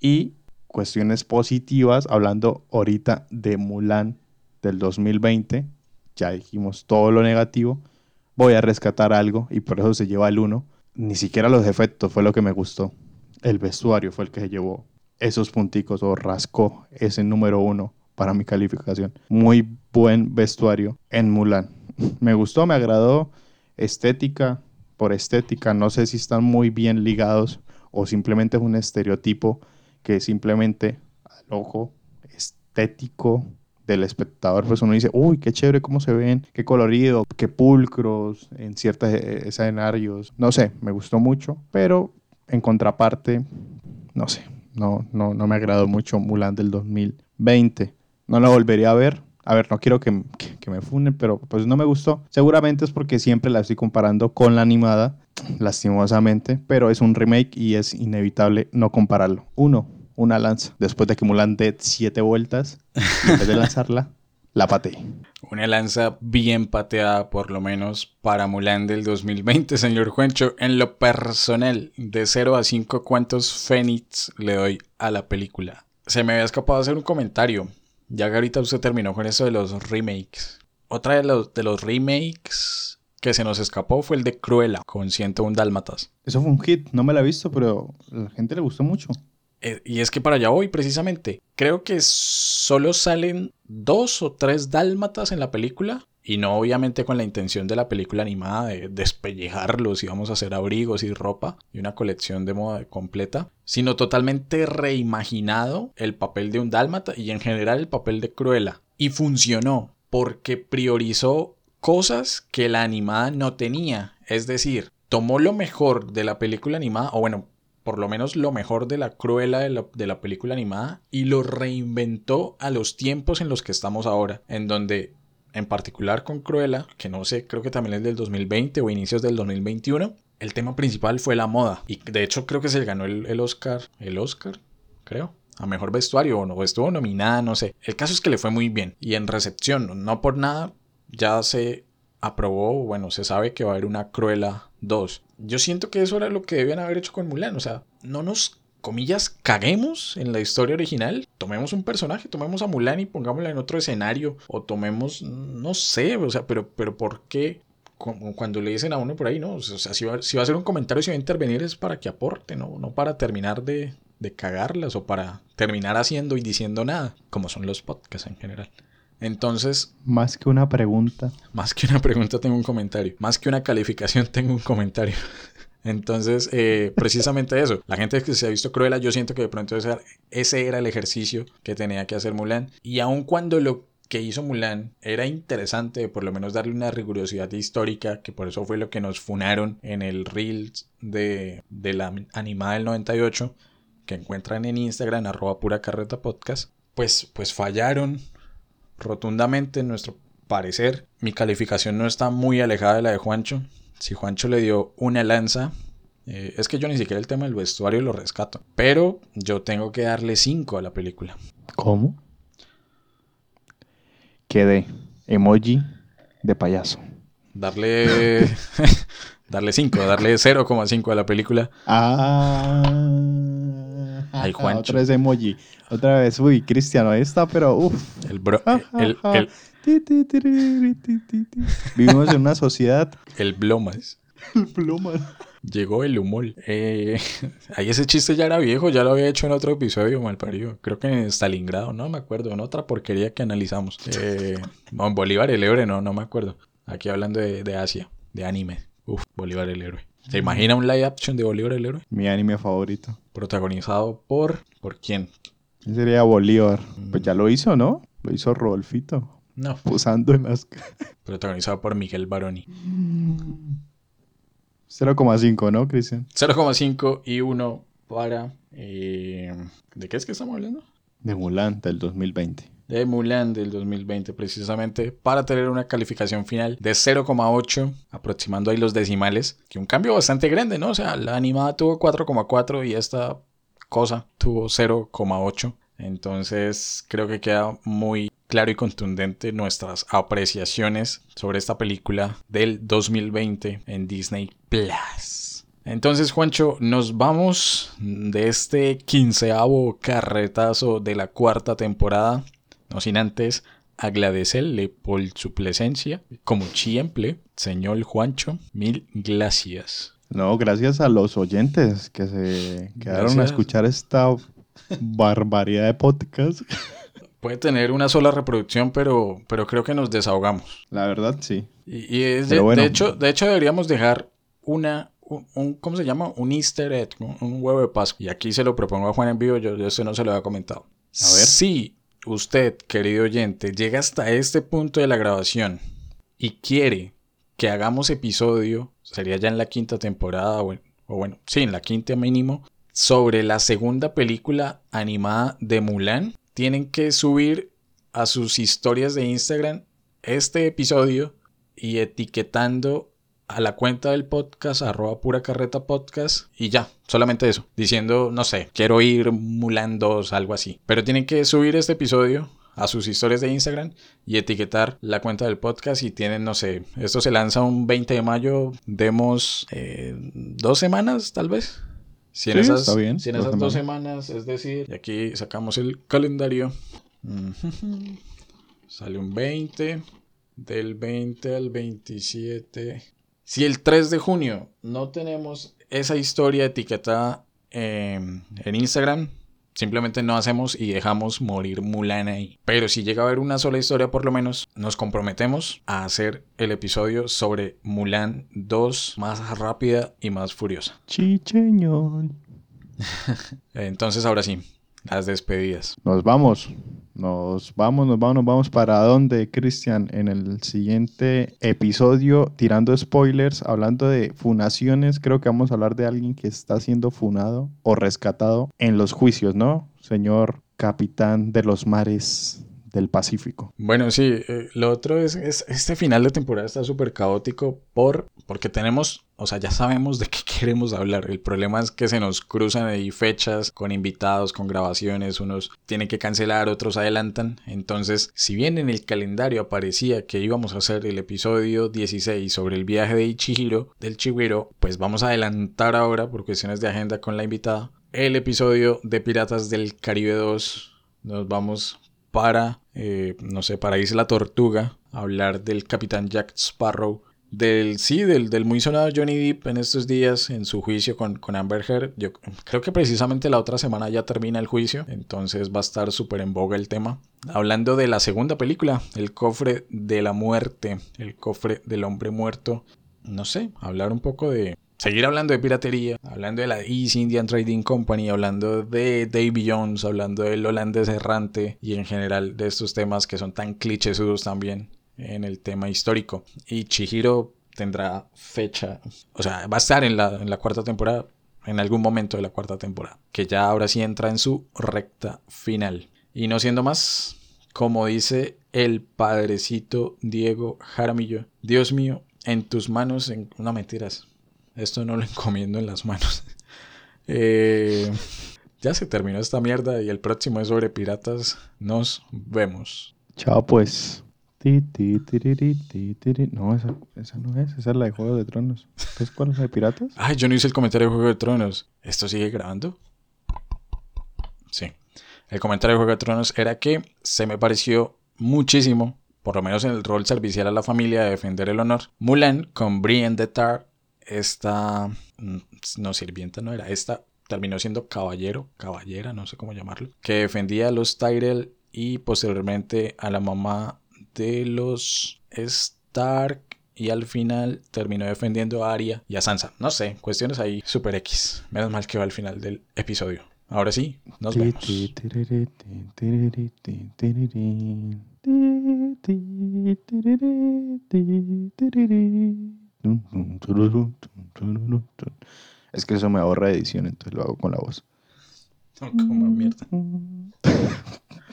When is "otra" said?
80.88-81.16, 224.80-225.00, 225.90-226.20, 242.60-242.86, 463.58-463.78